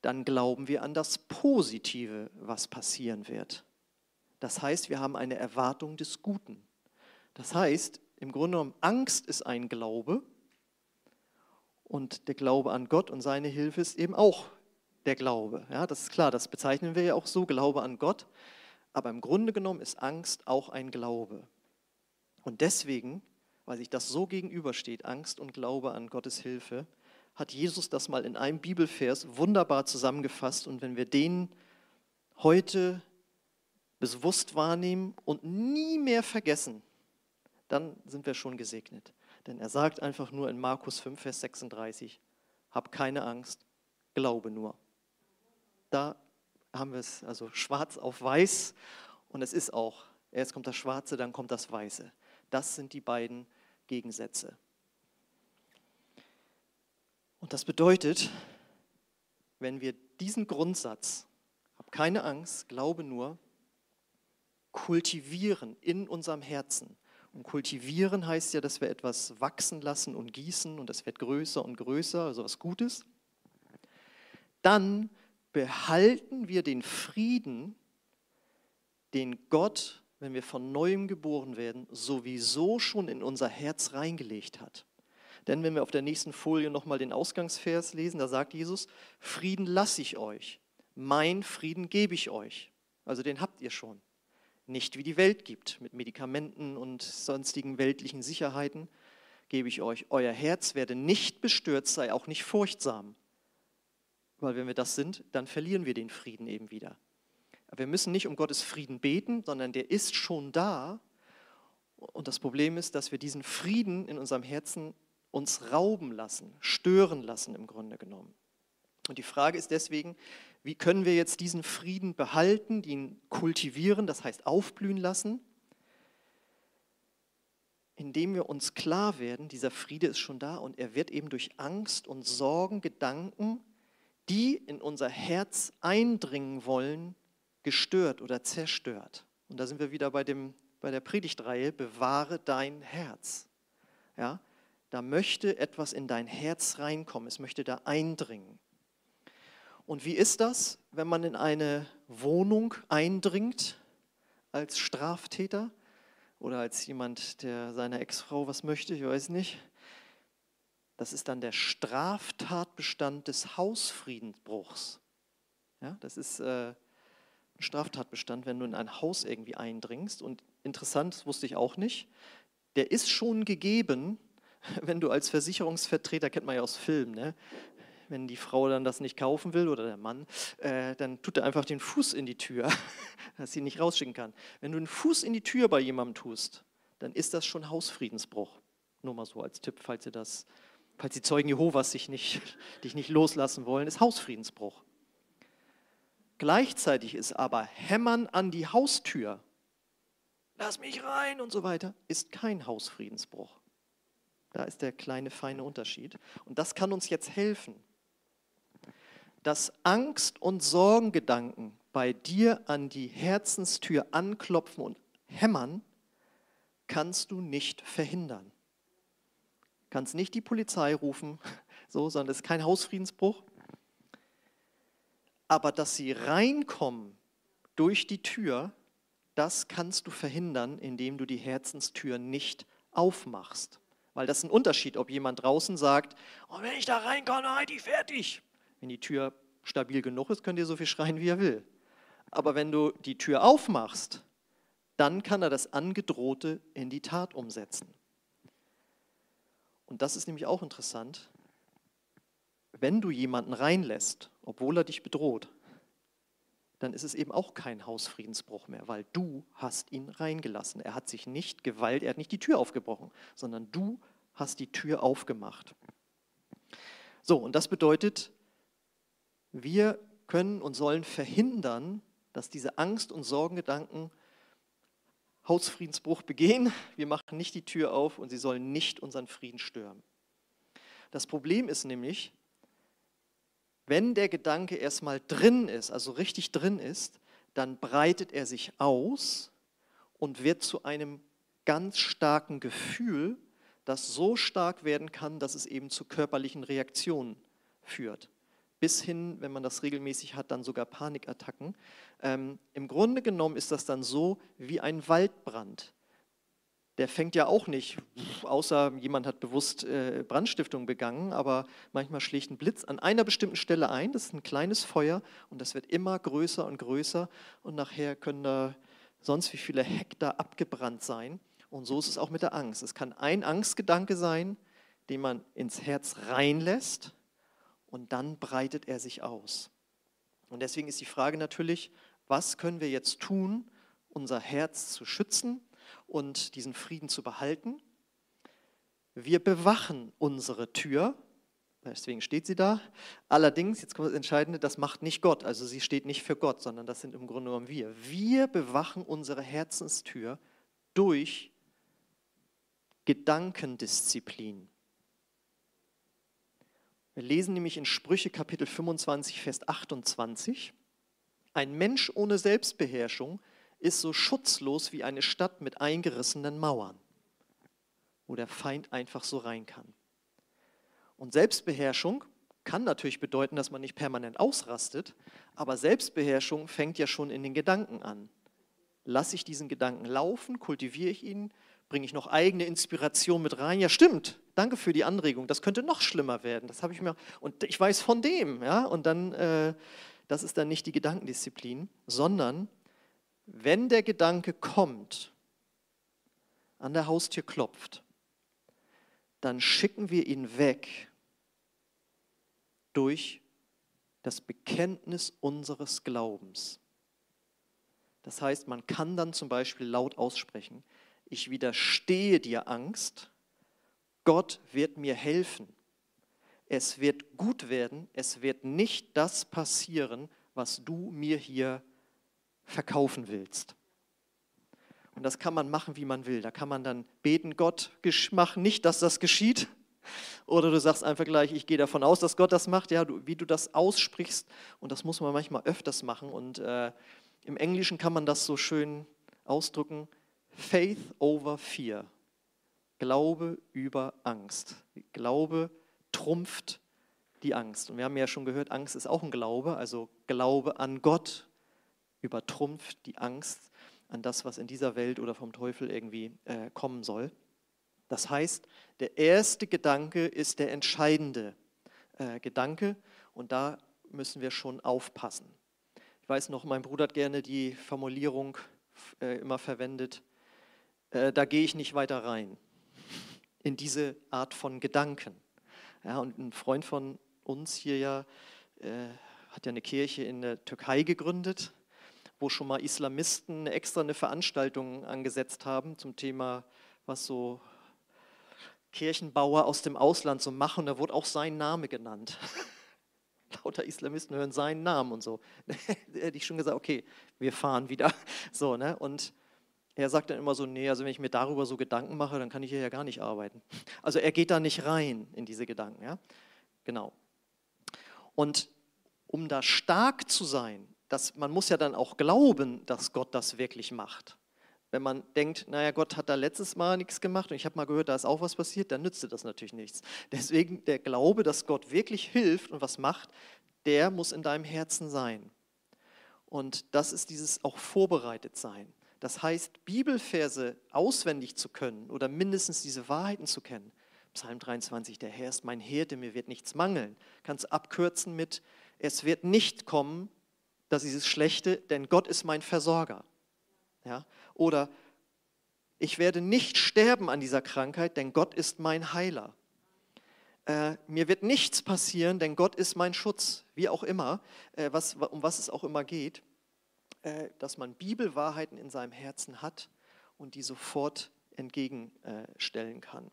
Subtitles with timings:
[0.03, 3.65] dann glauben wir an das Positive, was passieren wird.
[4.41, 6.63] Das heißt, wir haben eine Erwartung des Guten.
[7.35, 10.23] Das heißt, im Grunde genommen, Angst ist ein Glaube
[11.85, 14.51] und der Glaube an Gott und seine Hilfe ist eben auch
[15.07, 15.67] der Glaube.
[15.71, 18.26] Ja, das ist klar, das bezeichnen wir ja auch so, Glaube an Gott.
[18.93, 21.47] Aber im Grunde genommen ist Angst auch ein Glaube.
[22.43, 23.23] Und deswegen,
[23.64, 26.87] weil sich das so gegenübersteht, Angst und Glaube an Gottes Hilfe,
[27.35, 30.67] hat Jesus das mal in einem Bibelvers wunderbar zusammengefasst.
[30.67, 31.49] Und wenn wir den
[32.38, 33.02] heute
[34.00, 36.83] bewusst wahrnehmen und nie mehr vergessen,
[37.69, 39.12] dann sind wir schon gesegnet.
[39.47, 42.21] Denn er sagt einfach nur in Markus 5, Vers 36,
[42.71, 43.64] hab keine Angst,
[44.14, 44.75] glaube nur.
[45.90, 46.16] Da
[46.73, 48.75] haben wir es also schwarz auf weiß
[49.28, 52.11] und es ist auch, erst kommt das Schwarze, dann kommt das Weiße.
[52.50, 53.47] Das sind die beiden
[53.87, 54.57] Gegensätze.
[57.40, 58.30] Und das bedeutet,
[59.59, 61.26] wenn wir diesen Grundsatz,
[61.78, 63.38] hab keine Angst, glaube nur,
[64.73, 66.97] kultivieren in unserem Herzen.
[67.33, 71.64] Und kultivieren heißt ja, dass wir etwas wachsen lassen und gießen und das wird größer
[71.64, 73.04] und größer, also was Gutes.
[74.62, 75.11] Dann
[75.59, 77.75] behalten wir den Frieden,
[79.12, 84.87] den Gott, wenn wir von neuem geboren werden, sowieso schon in unser Herz reingelegt hat.
[85.49, 88.87] Denn wenn wir auf der nächsten Folie nochmal den Ausgangsvers lesen, da sagt Jesus,
[89.19, 90.61] Frieden lasse ich euch,
[90.95, 92.71] mein Frieden gebe ich euch.
[93.05, 94.00] Also den habt ihr schon.
[94.69, 98.87] Nicht wie die Welt gibt, mit Medikamenten und sonstigen weltlichen Sicherheiten,
[99.49, 100.07] gebe ich euch.
[100.11, 103.17] Euer Herz werde nicht bestürzt, sei auch nicht furchtsam.
[104.40, 106.97] Weil wenn wir das sind, dann verlieren wir den Frieden eben wieder.
[107.76, 111.00] wir müssen nicht um Gottes Frieden beten, sondern der ist schon da.
[111.97, 114.95] Und das Problem ist, dass wir diesen Frieden in unserem Herzen
[115.30, 118.35] uns rauben lassen, stören lassen im Grunde genommen.
[119.09, 120.16] Und die Frage ist deswegen,
[120.62, 125.40] wie können wir jetzt diesen Frieden behalten, ihn kultivieren, das heißt aufblühen lassen,
[127.97, 131.50] indem wir uns klar werden, dieser Friede ist schon da und er wird eben durch
[131.57, 133.61] Angst und Sorgen, Gedanken,
[134.28, 137.14] die in unser Herz eindringen wollen,
[137.62, 139.25] gestört oder zerstört.
[139.49, 143.49] Und da sind wir wieder bei, dem, bei der Predigtreihe, bewahre dein Herz.
[144.16, 144.40] Ja,
[144.90, 148.58] da möchte etwas in dein Herz reinkommen, es möchte da eindringen.
[149.87, 153.78] Und wie ist das, wenn man in eine Wohnung eindringt
[154.52, 155.70] als Straftäter
[156.38, 159.58] oder als jemand, der seiner Ex-Frau was möchte, ich weiß nicht?
[160.99, 165.00] Das ist dann der Straftatbestand des Hausfriedensbruchs.
[165.81, 166.75] Ja, das ist äh, ein
[167.61, 170.21] Straftatbestand, wenn du in ein Haus irgendwie eindringst.
[170.21, 172.09] Und interessant, das wusste ich auch nicht,
[172.76, 174.19] der ist schon gegeben,
[174.83, 177.35] wenn du als Versicherungsvertreter, kennt man ja aus Filmen, ne?
[178.09, 180.26] wenn die Frau dann das nicht kaufen will oder der Mann,
[180.59, 182.69] äh, dann tut er einfach den Fuß in die Tür,
[183.37, 184.35] dass sie nicht rausschicken kann.
[184.61, 186.64] Wenn du einen Fuß in die Tür bei jemandem tust,
[186.99, 188.61] dann ist das schon Hausfriedensbruch.
[189.02, 190.47] Nur mal so als Tipp, falls ihr das,
[190.99, 192.40] falls die Zeugen Jehovas sich nicht,
[192.85, 194.83] dich nicht loslassen wollen, ist Hausfriedensbruch.
[196.38, 199.40] Gleichzeitig ist aber Hämmern an die Haustür,
[200.57, 203.59] lass mich rein und so weiter, ist kein Hausfriedensbruch.
[204.52, 206.19] Da ist der kleine feine Unterschied.
[206.45, 207.75] Und das kann uns jetzt helfen,
[209.43, 215.83] dass Angst und Sorgengedanken bei dir an die Herzenstür anklopfen und hämmern,
[216.87, 218.50] kannst du nicht verhindern.
[219.90, 221.38] Kannst nicht die Polizei rufen,
[221.88, 223.42] so, sondern es ist kein Hausfriedensbruch.
[225.49, 227.16] Aber dass sie reinkommen
[227.75, 228.73] durch die Tür,
[229.35, 233.80] das kannst du verhindern, indem du die Herzenstür nicht aufmachst.
[234.14, 236.16] Weil das ist ein Unterschied, ob jemand draußen sagt,
[236.49, 238.42] oh, wenn ich da rein kann, halt ich fertig.
[238.80, 241.64] Wenn die Tür stabil genug ist, könnt ihr so viel schreien, wie er will.
[242.30, 244.23] Aber wenn du die Tür aufmachst,
[244.97, 247.87] dann kann er das Angedrohte in die Tat umsetzen.
[249.88, 251.30] Und das ist nämlich auch interessant.
[252.73, 255.49] Wenn du jemanden reinlässt, obwohl er dich bedroht,
[256.78, 260.80] dann ist es eben auch kein Hausfriedensbruch mehr, weil du hast ihn reingelassen.
[260.83, 263.99] Er hat sich nicht Gewalt, er hat nicht die Tür aufgebrochen, sondern du
[264.35, 265.75] hast die Tür aufgemacht.
[267.23, 268.30] So, und das bedeutet,
[269.52, 272.02] wir können und sollen verhindern,
[272.35, 274.11] dass diese Angst- und Sorgengedanken
[275.49, 276.73] Hausfriedensbruch begehen.
[276.97, 280.02] Wir machen nicht die Tür auf und sie sollen nicht unseren Frieden stören.
[281.11, 282.33] Das Problem ist nämlich,
[283.87, 287.19] wenn der Gedanke erstmal drin ist, also richtig drin ist,
[287.55, 289.50] dann breitet er sich aus
[290.19, 291.21] und wird zu einem
[291.64, 293.38] ganz starken Gefühl,
[293.85, 297.37] das so stark werden kann, dass es eben zu körperlichen Reaktionen
[297.83, 298.28] führt.
[298.80, 301.76] Bis hin, wenn man das regelmäßig hat, dann sogar Panikattacken.
[302.23, 305.92] Ähm, Im Grunde genommen ist das dann so wie ein Waldbrand.
[306.99, 307.99] der fängt ja auch nicht,
[308.42, 313.56] außer jemand hat bewusst äh, Brandstiftung begangen, aber manchmal schlägt ein Blitz an einer bestimmten
[313.56, 317.28] Stelle ein, das ist ein kleines Feuer und das wird immer größer und größer
[317.62, 318.75] und nachher können da
[319.20, 321.40] sonst wie viele Hektar abgebrannt sein.
[321.70, 322.82] Und so ist es auch mit der Angst.
[322.82, 324.56] Es kann ein Angstgedanke sein,
[325.08, 327.12] den man ins Herz reinlässt
[327.90, 329.71] und dann breitet er sich aus.
[330.49, 331.90] Und deswegen ist die Frage natürlich,
[332.26, 333.71] was können wir jetzt tun,
[334.09, 335.61] unser Herz zu schützen
[336.07, 337.80] und diesen Frieden zu behalten?
[339.14, 341.14] Wir bewachen unsere Tür,
[341.85, 342.80] deswegen steht sie da.
[343.28, 346.62] Allerdings, jetzt kommt das Entscheidende, das macht nicht Gott, also sie steht nicht für Gott,
[346.62, 347.95] sondern das sind im Grunde genommen wir.
[348.09, 350.38] Wir bewachen unsere Herzenstür
[350.95, 351.52] durch
[353.07, 354.68] Gedankendisziplin.
[357.19, 360.73] Wir lesen nämlich in Sprüche Kapitel 25, Vers 28,
[361.53, 363.41] ein Mensch ohne Selbstbeherrschung
[363.81, 366.97] ist so schutzlos wie eine Stadt mit eingerissenen Mauern,
[368.29, 369.93] wo der Feind einfach so rein kann.
[371.17, 372.23] Und Selbstbeherrschung
[372.63, 375.17] kann natürlich bedeuten, dass man nicht permanent ausrastet,
[375.57, 378.29] aber Selbstbeherrschung fängt ja schon in den Gedanken an.
[379.05, 381.53] Lasse ich diesen Gedanken laufen, kultiviere ich ihn,
[381.88, 383.80] bringe ich noch eigene Inspiration mit rein.
[383.80, 384.38] Ja, stimmt.
[384.54, 385.47] Danke für die Anregung.
[385.47, 386.66] Das könnte noch schlimmer werden.
[386.66, 388.85] Das habe ich mir und ich weiß von dem, ja.
[388.85, 389.75] Und dann, äh,
[390.26, 392.68] das ist dann nicht die Gedankendisziplin, sondern
[393.47, 395.33] wenn der Gedanke kommt,
[396.78, 398.02] an der Haustür klopft,
[399.40, 401.09] dann schicken wir ihn weg
[402.92, 403.40] durch
[404.23, 406.80] das Bekenntnis unseres Glaubens.
[408.23, 410.83] Das heißt, man kann dann zum Beispiel laut aussprechen,
[411.30, 413.30] ich widerstehe dir Angst,
[414.25, 415.68] Gott wird mir helfen.
[416.66, 421.82] Es wird gut werden, es wird nicht das passieren, was du mir hier
[422.66, 423.75] verkaufen willst.
[425.14, 426.42] Und das kann man machen, wie man will.
[426.42, 427.90] Da kann man dann beten, Gott,
[428.30, 429.66] mach nicht, dass das geschieht.
[430.47, 432.90] Oder du sagst einfach gleich, ich gehe davon aus, dass Gott das macht.
[432.90, 434.47] Ja, du, wie du das aussprichst.
[434.80, 436.30] Und das muss man manchmal öfters machen.
[436.30, 436.92] Und äh,
[437.44, 439.06] im Englischen kann man das so schön
[439.44, 440.06] ausdrücken.
[440.58, 442.04] Faith over fear.
[442.99, 444.75] Glaube über Angst.
[445.12, 445.71] Glaube
[446.10, 446.80] trumpft
[447.44, 447.88] die Angst.
[447.88, 451.49] Und wir haben ja schon gehört, Angst ist auch ein Glaube, also Glaube an Gott
[452.23, 453.71] übertrumpft die Angst
[454.08, 457.30] an das, was in dieser Welt oder vom Teufel irgendwie äh, kommen soll.
[458.08, 458.66] Das heißt,
[458.99, 461.54] der erste Gedanke ist der entscheidende
[462.18, 462.97] äh, Gedanke
[463.32, 463.78] und da
[464.10, 465.47] müssen wir schon aufpassen.
[466.21, 468.58] Ich weiß noch, mein Bruder hat gerne die Formulierung
[469.21, 470.21] äh, immer verwendet,
[471.10, 472.56] äh, da gehe ich nicht weiter rein
[473.62, 475.34] in diese Art von Gedanken.
[476.04, 478.25] Ja, und ein Freund von uns hier ja
[478.80, 479.08] äh,
[479.50, 481.73] hat ja eine Kirche in der Türkei gegründet,
[482.38, 486.64] wo schon mal Islamisten extra eine Veranstaltung angesetzt haben zum Thema,
[487.06, 487.60] was so
[488.92, 490.86] Kirchenbauer aus dem Ausland so machen.
[490.86, 492.38] Da wurde auch sein Name genannt.
[493.64, 495.40] Lauter Islamisten hören seinen Namen und so.
[495.66, 495.75] da
[496.21, 497.04] hätte ich schon gesagt, okay,
[497.38, 498.12] wir fahren wieder.
[498.52, 498.97] So, ne?
[498.97, 499.32] Und
[500.02, 502.49] er sagt dann immer so, nee, also wenn ich mir darüber so Gedanken mache, dann
[502.49, 503.63] kann ich hier ja gar nicht arbeiten.
[504.02, 506.19] Also er geht da nicht rein in diese Gedanken, ja?
[506.84, 507.13] Genau.
[508.34, 508.71] Und
[509.26, 513.58] um da stark zu sein, das, man muss ja dann auch glauben, dass Gott das
[513.58, 514.37] wirklich macht.
[514.91, 517.84] Wenn man denkt, naja, Gott hat da letztes Mal nichts gemacht und ich habe mal
[517.84, 520.02] gehört, da ist auch was passiert, dann nützt das natürlich nichts.
[520.32, 523.28] Deswegen der Glaube, dass Gott wirklich hilft und was macht,
[523.84, 525.50] der muss in deinem Herzen sein.
[526.47, 528.91] Und das ist dieses auch vorbereitet sein.
[529.21, 533.93] Das heißt, Bibelverse auswendig zu können oder mindestens diese Wahrheiten zu kennen.
[534.35, 537.17] Psalm 23, der Herr ist mein Hirte, mir wird nichts mangeln.
[537.43, 538.63] Kannst abkürzen mit,
[538.99, 540.28] es wird nicht kommen,
[540.89, 543.25] dass dieses Schlechte, denn Gott ist mein Versorger.
[544.04, 544.25] Ja?
[544.54, 544.89] Oder
[545.99, 549.54] ich werde nicht sterben an dieser Krankheit, denn Gott ist mein Heiler.
[550.67, 554.41] Äh, mir wird nichts passieren, denn Gott ist mein Schutz, wie auch immer,
[554.76, 556.43] äh, was, um was es auch immer geht.
[557.23, 559.89] Äh, dass man Bibelwahrheiten in seinem Herzen hat
[560.37, 563.28] und die sofort entgegenstellen kann.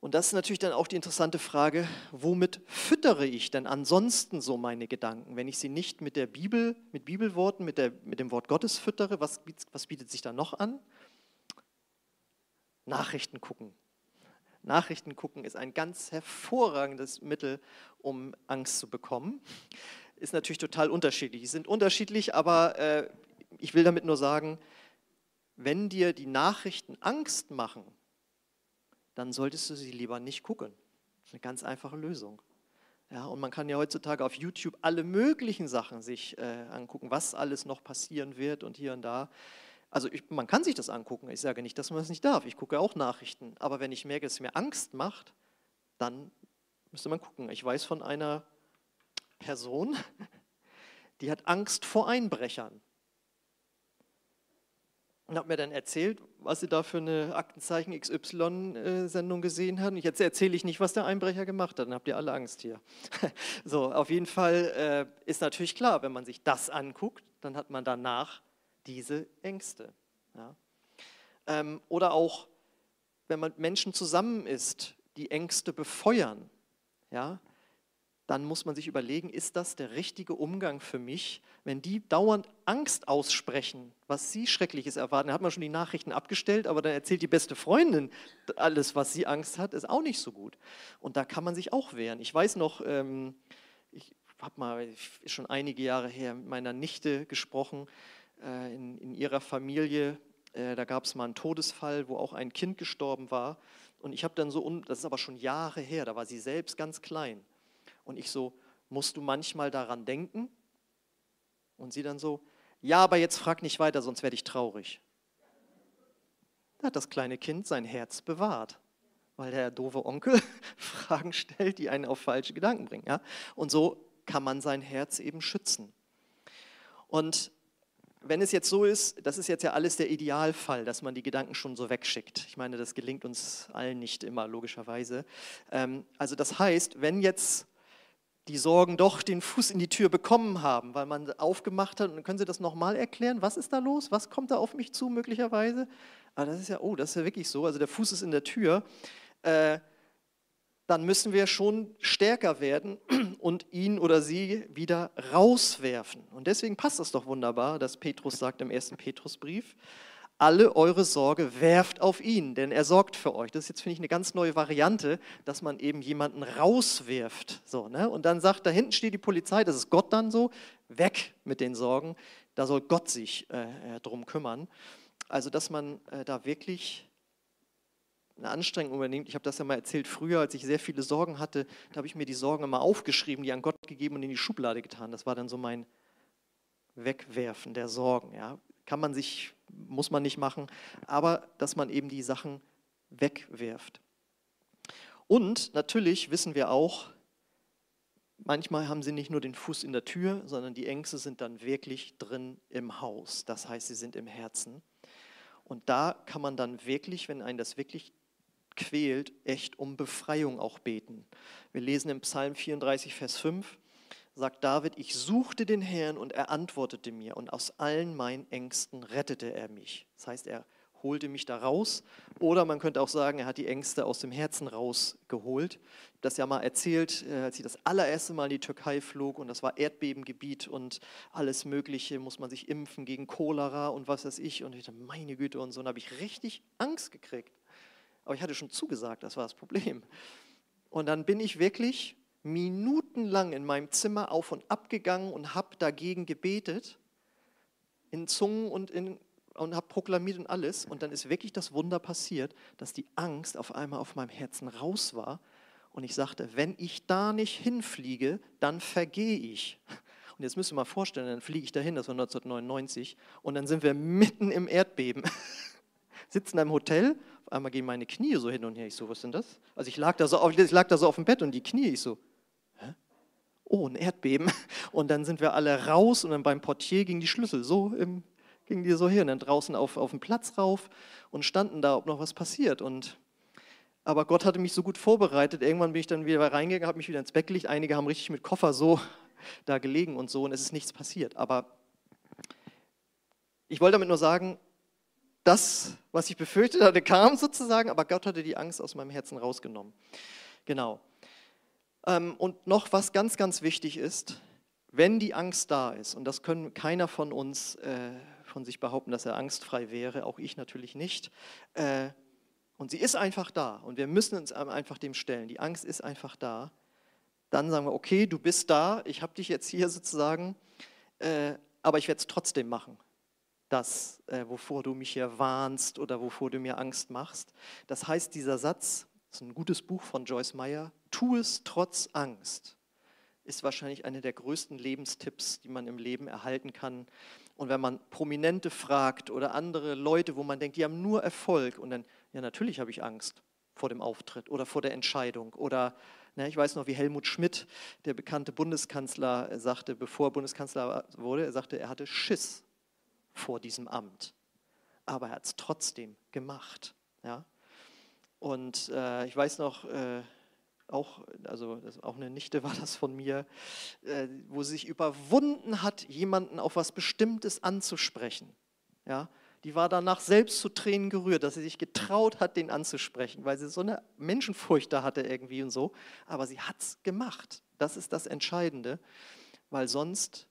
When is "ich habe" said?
93.90-94.54, 104.14-104.32, 179.28-179.44, 225.74-226.20, 319.04-319.34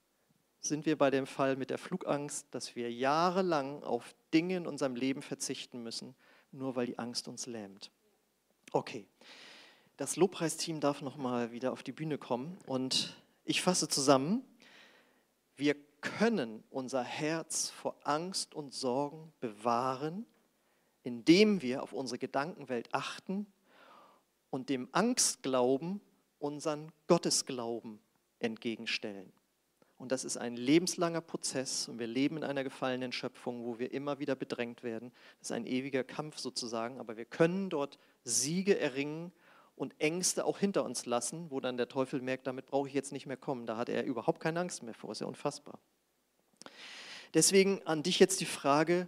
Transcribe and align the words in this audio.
sind 0.62 0.86
wir 0.86 0.98
bei 0.98 1.10
dem 1.10 1.28
Fall 1.28 1.58
mit 1.58 1.70
der 1.70 1.78
Flugangst, 1.78 2.48
dass 2.52 2.78
wir 2.78 2.90
jahrelang 2.90 3.84
auf 3.84 4.16
Dinge 4.34 4.56
in 4.56 4.66
unserem 4.66 4.96
Leben 4.96 5.22
verzichten 5.22 5.84
müssen, 5.84 6.16
nur 6.52 6.76
weil 6.76 6.86
die 6.86 7.00
Angst 7.00 7.28
uns 7.28 7.46
lähmt. 7.46 7.92
Okay, 8.72 9.06
das 9.98 10.16
Lobpreisteam 10.16 10.80
darf 10.80 11.02
nochmal 11.02 11.52
wieder 11.52 11.72
auf 11.72 11.84
die 11.84 11.92
Bühne 11.92 12.18
kommen 12.18 12.58
und 12.66 13.16
ich 13.44 13.62
fasse 13.62 13.88
zusammen. 13.88 14.44
Wir 15.56 15.76
können 16.02 16.64
unser 16.70 17.04
Herz 17.04 17.70
vor 17.70 17.96
Angst 18.04 18.56
und 18.56 18.74
Sorgen 18.74 19.32
bewahren, 19.40 20.26
indem 21.04 21.62
wir 21.62 21.84
auf 21.84 21.94
unsere 21.94 22.18
Gedankenwelt 22.18 22.94
achten 22.94 23.46
und 24.50 24.70
dem 24.70 24.90
Angstglauben 24.92 26.02
unseren 26.40 26.92
Gottesglauben 27.08 28.00
entgegenstellen. 28.40 29.32
Und 30.02 30.12
das 30.12 30.26
ist 30.26 30.36
ein 30.36 30.58
lebenslanger 30.58 31.22
Prozess 31.22 31.88
und 31.88 32.00
wir 32.00 32.08
leben 32.08 32.38
in 32.38 32.44
einer 32.44 32.64
gefallenen 32.64 33.12
Schöpfung, 33.12 33.64
wo 33.66 33.78
wir 33.78 33.94
immer 33.94 34.18
wieder 34.18 34.34
bedrängt 34.34 34.82
werden. 34.82 35.12
Das 35.38 35.50
ist 35.50 35.52
ein 35.52 35.68
ewiger 35.68 36.04
Kampf 36.04 36.40
sozusagen, 36.40 37.00
aber 37.00 37.18
wir 37.18 37.26
können 37.26 37.70
dort 37.70 38.00
Siege 38.24 38.80
erringen 38.80 39.32
und 39.76 39.94
Ängste 40.00 40.44
auch 40.46 40.58
hinter 40.58 40.86
uns 40.86 41.06
lassen, 41.06 41.52
wo 41.52 41.60
dann 41.60 41.78
der 41.78 41.88
Teufel 41.88 42.20
merkt, 42.20 42.48
damit 42.48 42.66
brauche 42.66 42.88
ich 42.88 42.96
jetzt 42.96 43.12
nicht 43.12 43.28
mehr 43.28 43.38
kommen. 43.38 43.68
Da 43.68 43.78
hat 43.78 43.90
er 43.90 44.04
überhaupt 44.04 44.40
keine 44.40 44.60
Angst 44.60 44.82
mehr 44.82 44.96
vor, 44.96 45.12
ist 45.12 45.22
ja 45.22 45.28
unfassbar. 45.28 45.78
Deswegen 47.36 47.86
an 47.86 48.02
dich 48.02 48.18
jetzt 48.18 48.42
die 48.42 48.46
Frage, 48.46 49.08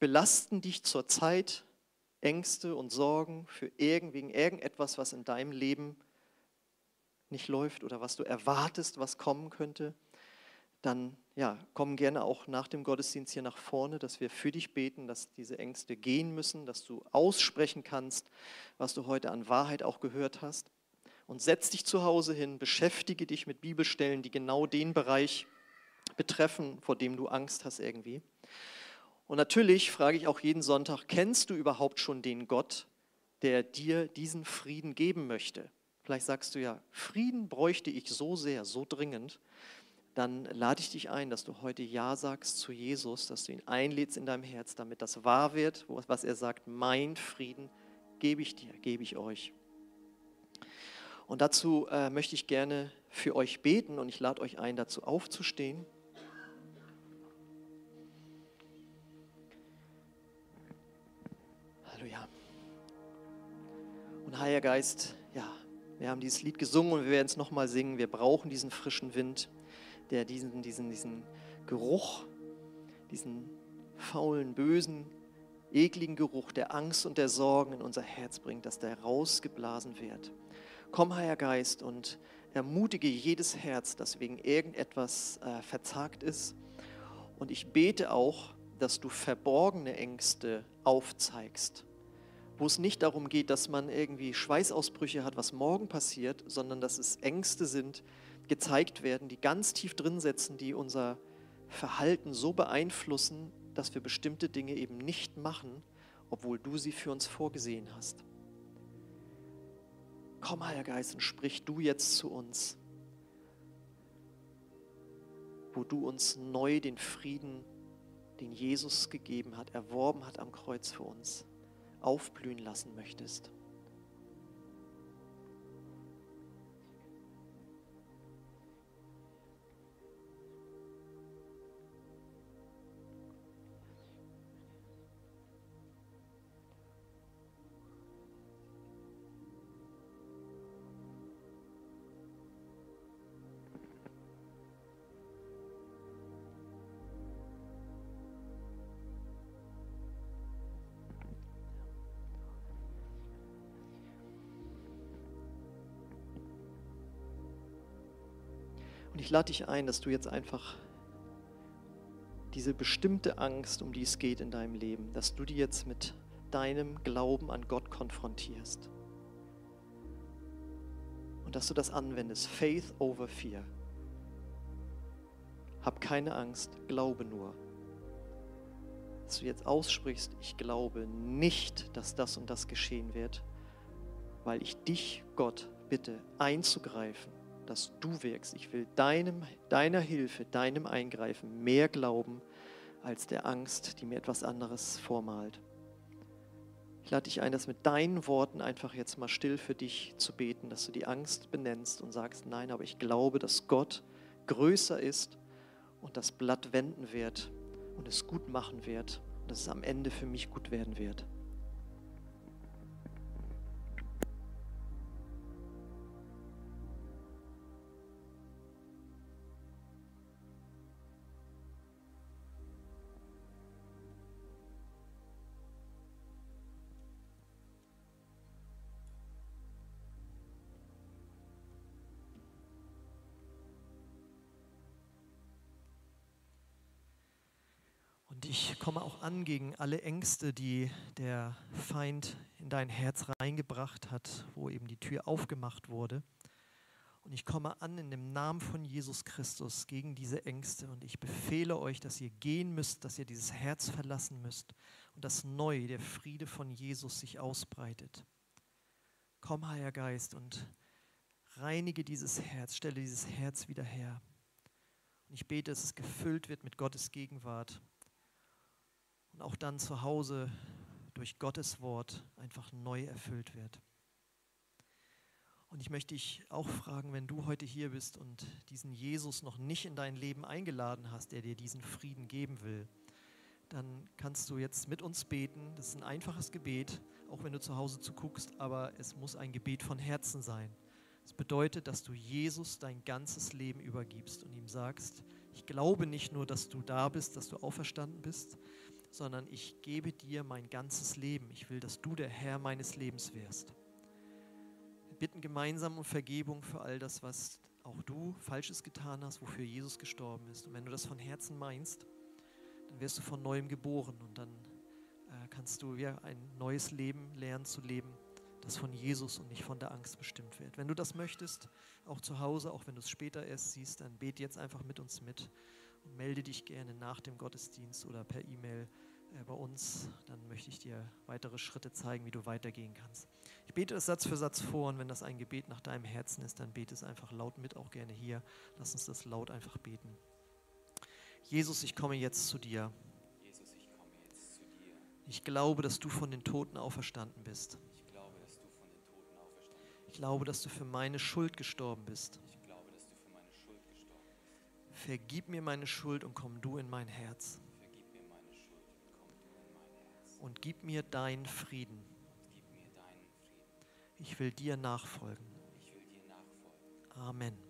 belasten 0.00 0.60
dich 0.60 0.82
zurzeit 0.82 1.64
Ängste 2.20 2.76
und 2.76 2.90
Sorgen 2.90 3.46
für 3.46 3.72
irgend, 3.78 4.12
wegen 4.12 4.28
irgendetwas, 4.28 4.98
was 4.98 5.14
in 5.14 5.24
deinem 5.24 5.52
Leben 5.52 5.96
nicht 7.30 7.48
läuft 7.48 7.84
oder 7.84 8.00
was 8.00 8.16
du 8.16 8.22
erwartest, 8.22 8.98
was 8.98 9.18
kommen 9.18 9.50
könnte, 9.50 9.94
dann 10.82 11.16
ja, 11.34 11.58
komm 11.74 11.96
gerne 11.96 12.24
auch 12.24 12.46
nach 12.46 12.68
dem 12.68 12.84
Gottesdienst 12.84 13.32
hier 13.32 13.42
nach 13.42 13.56
vorne, 13.56 13.98
dass 13.98 14.20
wir 14.20 14.30
für 14.30 14.50
dich 14.50 14.74
beten, 14.74 15.06
dass 15.06 15.32
diese 15.34 15.58
Ängste 15.58 15.96
gehen 15.96 16.34
müssen, 16.34 16.66
dass 16.66 16.84
du 16.84 17.04
aussprechen 17.12 17.84
kannst, 17.84 18.28
was 18.76 18.94
du 18.94 19.06
heute 19.06 19.30
an 19.30 19.48
Wahrheit 19.48 19.82
auch 19.82 20.00
gehört 20.00 20.42
hast. 20.42 20.70
Und 21.26 21.42
setz 21.42 21.70
dich 21.70 21.84
zu 21.84 22.02
Hause 22.02 22.32
hin, 22.32 22.58
beschäftige 22.58 23.26
dich 23.26 23.46
mit 23.46 23.60
Bibelstellen, 23.60 24.22
die 24.22 24.30
genau 24.30 24.66
den 24.66 24.94
Bereich 24.94 25.46
betreffen, 26.16 26.80
vor 26.80 26.96
dem 26.96 27.16
du 27.16 27.28
Angst 27.28 27.64
hast 27.64 27.80
irgendwie. 27.80 28.22
Und 29.26 29.36
natürlich 29.36 29.90
frage 29.90 30.16
ich 30.16 30.26
auch 30.26 30.40
jeden 30.40 30.62
Sonntag, 30.62 31.06
kennst 31.06 31.50
du 31.50 31.54
überhaupt 31.54 32.00
schon 32.00 32.22
den 32.22 32.48
Gott, 32.48 32.86
der 33.42 33.62
dir 33.62 34.08
diesen 34.08 34.44
Frieden 34.44 34.94
geben 34.94 35.26
möchte? 35.26 35.70
Vielleicht 36.08 36.24
sagst 36.24 36.54
du 36.54 36.58
ja, 36.58 36.80
Frieden 36.90 37.50
bräuchte 37.50 37.90
ich 37.90 38.08
so 38.08 38.34
sehr, 38.34 38.64
so 38.64 38.86
dringend. 38.88 39.38
Dann 40.14 40.46
lade 40.46 40.80
ich 40.80 40.90
dich 40.90 41.10
ein, 41.10 41.28
dass 41.28 41.44
du 41.44 41.60
heute 41.60 41.82
Ja 41.82 42.16
sagst 42.16 42.60
zu 42.60 42.72
Jesus, 42.72 43.26
dass 43.26 43.44
du 43.44 43.52
ihn 43.52 43.62
einlädst 43.66 44.16
in 44.16 44.24
deinem 44.24 44.42
Herz, 44.42 44.74
damit 44.74 45.02
das 45.02 45.22
wahr 45.22 45.52
wird, 45.52 45.84
was 45.86 46.24
er 46.24 46.34
sagt, 46.34 46.66
mein 46.66 47.14
Frieden 47.14 47.68
gebe 48.20 48.40
ich 48.40 48.54
dir, 48.54 48.72
gebe 48.80 49.02
ich 49.02 49.18
euch. 49.18 49.52
Und 51.26 51.42
dazu 51.42 51.86
äh, 51.90 52.08
möchte 52.08 52.36
ich 52.36 52.46
gerne 52.46 52.90
für 53.10 53.36
euch 53.36 53.60
beten 53.60 53.98
und 53.98 54.08
ich 54.08 54.18
lade 54.18 54.40
euch 54.40 54.58
ein, 54.58 54.76
dazu 54.76 55.02
aufzustehen. 55.02 55.84
Halleluja. 61.84 62.26
Und 64.24 64.38
Heiliger 64.38 64.62
Geist, 64.62 65.14
wir 65.98 66.10
haben 66.10 66.20
dieses 66.20 66.42
Lied 66.42 66.58
gesungen 66.58 66.92
und 66.92 67.04
wir 67.04 67.10
werden 67.10 67.26
es 67.26 67.36
nochmal 67.36 67.66
singen. 67.66 67.98
Wir 67.98 68.06
brauchen 68.06 68.50
diesen 68.50 68.70
frischen 68.70 69.14
Wind, 69.14 69.48
der 70.10 70.24
diesen, 70.24 70.62
diesen, 70.62 70.90
diesen 70.90 71.24
Geruch, 71.66 72.24
diesen 73.10 73.50
faulen, 73.96 74.54
bösen, 74.54 75.06
ekligen 75.72 76.14
Geruch 76.14 76.52
der 76.52 76.72
Angst 76.74 77.04
und 77.04 77.18
der 77.18 77.28
Sorgen 77.28 77.72
in 77.72 77.82
unser 77.82 78.02
Herz 78.02 78.38
bringt, 78.38 78.64
dass 78.64 78.78
der 78.78 79.00
rausgeblasen 79.00 80.00
wird. 80.00 80.32
Komm, 80.92 81.14
Heiliger 81.14 81.36
Geist, 81.36 81.82
und 81.82 82.18
ermutige 82.54 83.08
jedes 83.08 83.56
Herz, 83.56 83.96
das 83.96 84.20
wegen 84.20 84.38
irgendetwas 84.38 85.38
äh, 85.38 85.62
verzagt 85.62 86.22
ist. 86.22 86.54
Und 87.38 87.50
ich 87.50 87.72
bete 87.72 88.12
auch, 88.12 88.54
dass 88.78 89.00
du 89.00 89.08
verborgene 89.08 89.96
Ängste 89.96 90.64
aufzeigst 90.84 91.84
wo 92.58 92.66
es 92.66 92.78
nicht 92.78 93.02
darum 93.02 93.28
geht, 93.28 93.50
dass 93.50 93.68
man 93.68 93.88
irgendwie 93.88 94.34
Schweißausbrüche 94.34 95.24
hat, 95.24 95.36
was 95.36 95.52
morgen 95.52 95.88
passiert, 95.88 96.42
sondern 96.46 96.80
dass 96.80 96.98
es 96.98 97.16
Ängste 97.16 97.66
sind, 97.66 98.02
gezeigt 98.48 99.02
werden, 99.02 99.28
die 99.28 99.40
ganz 99.40 99.72
tief 99.72 99.94
drin 99.94 100.18
sitzen, 100.18 100.56
die 100.56 100.74
unser 100.74 101.18
Verhalten 101.68 102.34
so 102.34 102.52
beeinflussen, 102.52 103.52
dass 103.74 103.94
wir 103.94 104.02
bestimmte 104.02 104.48
Dinge 104.48 104.74
eben 104.74 104.98
nicht 104.98 105.36
machen, 105.36 105.82
obwohl 106.30 106.58
du 106.58 106.78
sie 106.78 106.92
für 106.92 107.12
uns 107.12 107.26
vorgesehen 107.26 107.94
hast. 107.94 108.24
Komm, 110.40 110.66
Heiliger 110.66 110.84
Geist, 110.84 111.14
und 111.14 111.20
sprich 111.20 111.64
du 111.64 111.78
jetzt 111.78 112.16
zu 112.16 112.30
uns, 112.30 112.76
wo 115.74 115.84
du 115.84 116.08
uns 116.08 116.36
neu 116.36 116.80
den 116.80 116.98
Frieden, 116.98 117.64
den 118.40 118.52
Jesus 118.52 119.10
gegeben 119.10 119.56
hat, 119.56 119.74
erworben 119.74 120.26
hat 120.26 120.38
am 120.38 120.50
Kreuz 120.50 120.90
für 120.90 121.02
uns 121.02 121.47
aufblühen 122.08 122.58
lassen 122.58 122.94
möchtest. 122.94 123.50
Und 159.18 159.22
ich 159.22 159.30
lade 159.30 159.46
dich 159.46 159.68
ein, 159.68 159.84
dass 159.84 160.00
du 160.00 160.10
jetzt 160.10 160.28
einfach 160.28 160.76
diese 162.54 162.72
bestimmte 162.72 163.38
Angst, 163.38 163.82
um 163.82 163.92
die 163.92 164.02
es 164.02 164.20
geht 164.20 164.40
in 164.40 164.52
deinem 164.52 164.74
Leben, 164.74 165.12
dass 165.12 165.34
du 165.34 165.44
die 165.44 165.56
jetzt 165.56 165.88
mit 165.88 166.14
deinem 166.52 167.02
Glauben 167.02 167.50
an 167.50 167.66
Gott 167.66 167.90
konfrontierst. 167.90 168.88
Und 171.44 171.56
dass 171.56 171.66
du 171.66 171.74
das 171.74 171.90
anwendest. 171.90 172.46
Faith 172.46 172.94
over 173.00 173.26
fear. 173.26 173.64
Hab 175.82 176.00
keine 176.00 176.36
Angst, 176.36 176.78
glaube 176.86 177.24
nur. 177.24 177.56
Dass 179.24 179.40
du 179.40 179.46
jetzt 179.46 179.66
aussprichst, 179.66 180.30
ich 180.40 180.56
glaube 180.56 181.08
nicht, 181.08 181.96
dass 181.96 182.14
das 182.14 182.36
und 182.36 182.48
das 182.50 182.68
geschehen 182.68 183.14
wird, 183.14 183.42
weil 184.44 184.62
ich 184.62 184.76
dich, 184.84 185.24
Gott, 185.34 185.68
bitte 185.88 186.20
einzugreifen 186.38 187.32
dass 187.68 187.92
du 188.00 188.22
wirkst. 188.22 188.54
Ich 188.54 188.72
will 188.72 188.86
deinem, 188.96 189.42
deiner 189.68 190.00
Hilfe, 190.00 190.44
deinem 190.44 190.86
Eingreifen 190.86 191.62
mehr 191.62 191.88
glauben 191.88 192.40
als 193.02 193.26
der 193.26 193.46
Angst, 193.46 194.00
die 194.00 194.06
mir 194.06 194.16
etwas 194.16 194.42
anderes 194.42 194.98
vormalt. 194.98 195.60
Ich 197.04 197.10
lade 197.10 197.24
dich 197.24 197.40
ein, 197.40 197.52
das 197.52 197.66
mit 197.66 197.86
deinen 197.86 198.26
Worten 198.26 198.60
einfach 198.60 198.92
jetzt 198.94 199.18
mal 199.18 199.28
still 199.28 199.56
für 199.56 199.74
dich 199.74 200.14
zu 200.18 200.34
beten, 200.34 200.68
dass 200.68 200.86
du 200.86 200.92
die 200.92 201.06
Angst 201.06 201.50
benennst 201.50 202.02
und 202.02 202.12
sagst, 202.12 202.46
nein, 202.46 202.70
aber 202.70 202.84
ich 202.84 202.98
glaube, 202.98 203.38
dass 203.38 203.66
Gott 203.66 204.02
größer 204.46 205.00
ist 205.00 205.38
und 206.00 206.16
das 206.16 206.32
Blatt 206.32 206.72
wenden 206.72 207.12
wird 207.12 207.50
und 207.96 208.08
es 208.08 208.26
gut 208.26 208.48
machen 208.48 208.84
wird 208.84 209.20
und 209.42 209.50
dass 209.50 209.60
es 209.60 209.68
am 209.68 209.82
Ende 209.82 210.10
für 210.10 210.26
mich 210.26 210.50
gut 210.50 210.70
werden 210.70 210.98
wird. 210.98 211.24
Ich 238.58 238.78
komme 238.80 239.02
auch 239.02 239.22
an 239.22 239.44
gegen 239.44 239.76
alle 239.76 240.02
Ängste, 240.02 240.52
die 240.52 240.90
der 241.16 241.56
Feind 241.72 242.36
in 242.56 242.68
dein 242.68 242.88
Herz 242.88 243.26
reingebracht 243.38 244.10
hat, 244.10 244.46
wo 244.56 244.68
eben 244.68 244.88
die 244.88 244.96
Tür 244.96 245.28
aufgemacht 245.28 245.88
wurde. 245.88 246.24
Und 247.22 247.32
ich 247.32 247.44
komme 247.44 247.80
an 247.80 247.98
in 247.98 248.10
dem 248.10 248.32
Namen 248.32 248.60
von 248.60 248.84
Jesus 248.84 249.24
Christus 249.24 249.86
gegen 249.86 250.16
diese 250.16 250.44
Ängste 250.44 250.90
und 250.90 251.04
ich 251.04 251.20
befehle 251.20 251.78
euch, 251.78 252.00
dass 252.00 252.20
ihr 252.20 252.30
gehen 252.30 252.74
müsst, 252.74 253.04
dass 253.04 253.18
ihr 253.18 253.26
dieses 253.26 253.52
Herz 253.52 253.90
verlassen 253.90 254.42
müsst 254.42 254.74
und 255.14 255.24
dass 255.24 255.44
neu 255.44 255.86
der 255.86 256.00
Friede 256.00 256.46
von 256.46 256.72
Jesus 256.72 257.20
sich 257.20 257.38
ausbreitet. 257.38 258.24
Komm, 259.40 259.68
Heiliger 259.68 259.92
Geist, 259.92 260.34
und 260.34 260.66
reinige 261.58 262.02
dieses 262.02 262.40
Herz, 262.40 262.74
stelle 262.74 262.94
dieses 262.94 263.28
Herz 263.28 263.68
wieder 263.68 263.84
her. 263.84 264.20
Und 265.28 265.34
ich 265.34 265.46
bete, 265.46 265.70
dass 265.70 265.84
es 265.84 265.94
gefüllt 265.94 266.48
wird 266.48 266.64
mit 266.64 266.76
Gottes 266.76 267.12
Gegenwart 267.12 267.80
und 269.38 269.44
auch 269.44 269.54
dann 269.54 269.78
zu 269.78 270.02
Hause 270.02 270.50
durch 271.14 271.38
Gottes 271.38 271.80
Wort 271.80 272.24
einfach 272.38 272.72
neu 272.72 273.04
erfüllt 273.04 273.54
wird. 273.54 273.80
Und 275.70 275.80
ich 275.80 275.90
möchte 275.90 276.16
dich 276.16 276.42
auch 276.48 276.68
fragen, 276.68 277.12
wenn 277.12 277.28
du 277.28 277.46
heute 277.46 277.64
hier 277.64 277.90
bist 277.90 278.16
und 278.16 278.44
diesen 278.68 278.90
Jesus 278.90 279.44
noch 279.44 279.56
nicht 279.56 279.84
in 279.84 279.94
dein 279.94 280.16
Leben 280.16 280.44
eingeladen 280.44 281.12
hast, 281.12 281.30
der 281.30 281.40
dir 281.40 281.54
diesen 281.54 281.82
Frieden 281.82 282.26
geben 282.26 282.60
will, 282.62 282.88
dann 283.68 284.08
kannst 284.16 284.50
du 284.50 284.58
jetzt 284.58 284.88
mit 284.88 285.02
uns 285.02 285.24
beten. 285.24 285.72
Das 285.76 285.90
ist 285.90 285.94
ein 285.94 286.02
einfaches 286.02 286.50
Gebet, 286.50 287.00
auch 287.30 287.44
wenn 287.44 287.52
du 287.52 287.60
zu 287.60 287.76
Hause 287.76 288.00
zuguckst, 288.00 288.58
aber 288.58 288.92
es 288.98 289.14
muss 289.14 289.36
ein 289.36 289.52
Gebet 289.52 289.84
von 289.84 290.00
Herzen 290.00 290.42
sein. 290.42 290.74
Es 291.24 291.32
bedeutet, 291.32 291.86
dass 291.86 292.02
du 292.02 292.12
Jesus 292.12 292.80
dein 292.80 293.04
ganzes 293.04 293.52
Leben 293.52 293.78
übergibst 293.78 294.42
und 294.42 294.56
ihm 294.56 294.66
sagst, 294.66 295.22
ich 295.54 295.64
glaube 295.64 296.06
nicht 296.06 296.32
nur, 296.32 296.44
dass 296.44 296.68
du 296.68 296.82
da 296.82 297.08
bist, 297.08 297.36
dass 297.36 297.48
du 297.48 297.58
auferstanden 297.58 298.20
bist, 298.20 298.58
sondern 299.10 299.46
ich 299.50 299.80
gebe 299.82 300.12
dir 300.12 300.44
mein 300.44 300.68
ganzes 300.70 301.16
Leben. 301.16 301.50
Ich 301.50 301.70
will, 301.70 301.80
dass 301.80 302.00
du 302.00 302.14
der 302.14 302.28
Herr 302.28 302.58
meines 302.58 302.96
Lebens 302.96 303.34
wärst. 303.34 303.74
Wir 305.08 305.16
bitten 305.18 305.40
gemeinsam 305.40 305.98
um 305.98 306.04
Vergebung 306.04 306.62
für 306.62 306.80
all 306.80 306.98
das, 306.98 307.22
was 307.22 307.60
auch 307.82 308.02
du 308.02 308.34
Falsches 308.40 308.82
getan 308.82 309.24
hast, 309.24 309.40
wofür 309.40 309.64
Jesus 309.64 309.98
gestorben 309.98 310.46
ist. 310.48 310.66
Und 310.66 310.74
wenn 310.74 310.84
du 310.84 310.90
das 310.90 311.06
von 311.06 311.18
Herzen 311.18 311.58
meinst, 311.58 312.06
dann 312.90 313.00
wirst 313.00 313.18
du 313.18 313.22
von 313.22 313.42
neuem 313.42 313.68
geboren 313.68 314.20
und 314.20 314.36
dann 314.38 314.50
äh, 315.28 315.48
kannst 315.48 315.82
du 315.82 315.94
ja 315.94 316.16
ein 316.22 316.38
neues 316.58 316.90
Leben 316.90 317.30
lernen 317.36 317.64
zu 317.64 317.80
leben, 317.80 318.12
das 318.60 318.76
von 318.76 318.92
Jesus 318.92 319.38
und 319.38 319.48
nicht 319.48 319.64
von 319.64 319.78
der 319.78 319.92
Angst 319.92 320.18
bestimmt 320.18 320.58
wird. 320.60 320.76
Wenn 320.76 320.88
du 320.88 320.94
das 320.94 321.14
möchtest, 321.14 321.68
auch 322.04 322.20
zu 322.20 322.38
Hause, 322.38 322.72
auch 322.72 322.86
wenn 322.86 322.94
du 322.94 323.00
es 323.00 323.08
später 323.08 323.44
erst 323.44 323.72
siehst, 323.72 324.00
dann 324.00 324.16
bete 324.18 324.42
jetzt 324.42 324.58
einfach 324.58 324.82
mit 324.84 325.00
uns 325.00 325.22
mit 325.22 325.50
melde 326.18 326.42
dich 326.42 326.64
gerne 326.64 326.94
nach 326.94 327.20
dem 327.20 327.38
Gottesdienst 327.38 328.04
oder 328.04 328.24
per 328.24 328.44
E-Mail 328.44 328.88
äh, 329.38 329.44
bei 329.44 329.54
uns. 329.54 330.10
Dann 330.26 330.46
möchte 330.48 330.68
ich 330.68 330.80
dir 330.80 331.10
weitere 331.26 331.58
Schritte 331.58 331.92
zeigen, 331.92 332.26
wie 332.26 332.32
du 332.32 332.44
weitergehen 332.44 332.92
kannst. 332.92 333.28
Ich 333.68 333.74
bete 333.74 333.94
es 333.94 334.06
Satz 334.06 334.26
für 334.26 334.36
Satz 334.36 334.60
vor 334.60 334.88
und 334.88 334.98
wenn 334.98 335.08
das 335.08 335.22
ein 335.22 335.38
Gebet 335.38 335.68
nach 335.68 335.80
deinem 335.80 336.04
Herzen 336.04 336.44
ist, 336.44 336.58
dann 336.58 336.72
bete 336.72 336.92
es 336.92 337.04
einfach 337.04 337.30
laut 337.30 337.56
mit, 337.56 337.76
auch 337.76 337.90
gerne 337.90 338.12
hier. 338.12 338.42
Lass 338.78 338.92
uns 338.92 339.06
das 339.06 339.24
laut 339.24 339.50
einfach 339.52 339.78
beten. 339.78 340.08
Jesus, 341.44 341.84
ich 341.84 341.94
komme 341.94 342.16
jetzt 342.16 342.48
zu 342.48 342.58
dir. 342.58 342.92
Ich 345.28 345.44
glaube, 345.44 345.82
dass 345.82 346.00
du 346.00 346.08
von 346.08 346.30
den 346.30 346.42
Toten 346.42 346.76
auferstanden 346.76 347.44
bist. 347.44 347.78
Ich 350.08 350.12
glaube, 350.14 350.44
dass 350.44 350.62
du 350.62 350.68
für 350.68 350.84
meine 350.84 351.20
Schuld 351.20 351.56
gestorben 351.56 352.04
bist. 352.06 352.40
Vergib 354.98 355.48
mir 355.48 355.62
meine 355.62 355.86
Schuld 355.86 356.24
und 356.24 356.34
komm 356.34 356.60
du 356.60 356.76
in 356.76 356.90
mein 356.90 357.06
Herz. 357.06 357.60
Und 360.40 360.60
gib 360.60 360.82
mir 360.82 361.04
deinen 361.04 361.46
Frieden. 361.46 362.02
Ich 364.18 364.38
will 364.40 364.50
dir 364.50 364.76
nachfolgen. 364.76 365.46
Amen. 367.14 367.67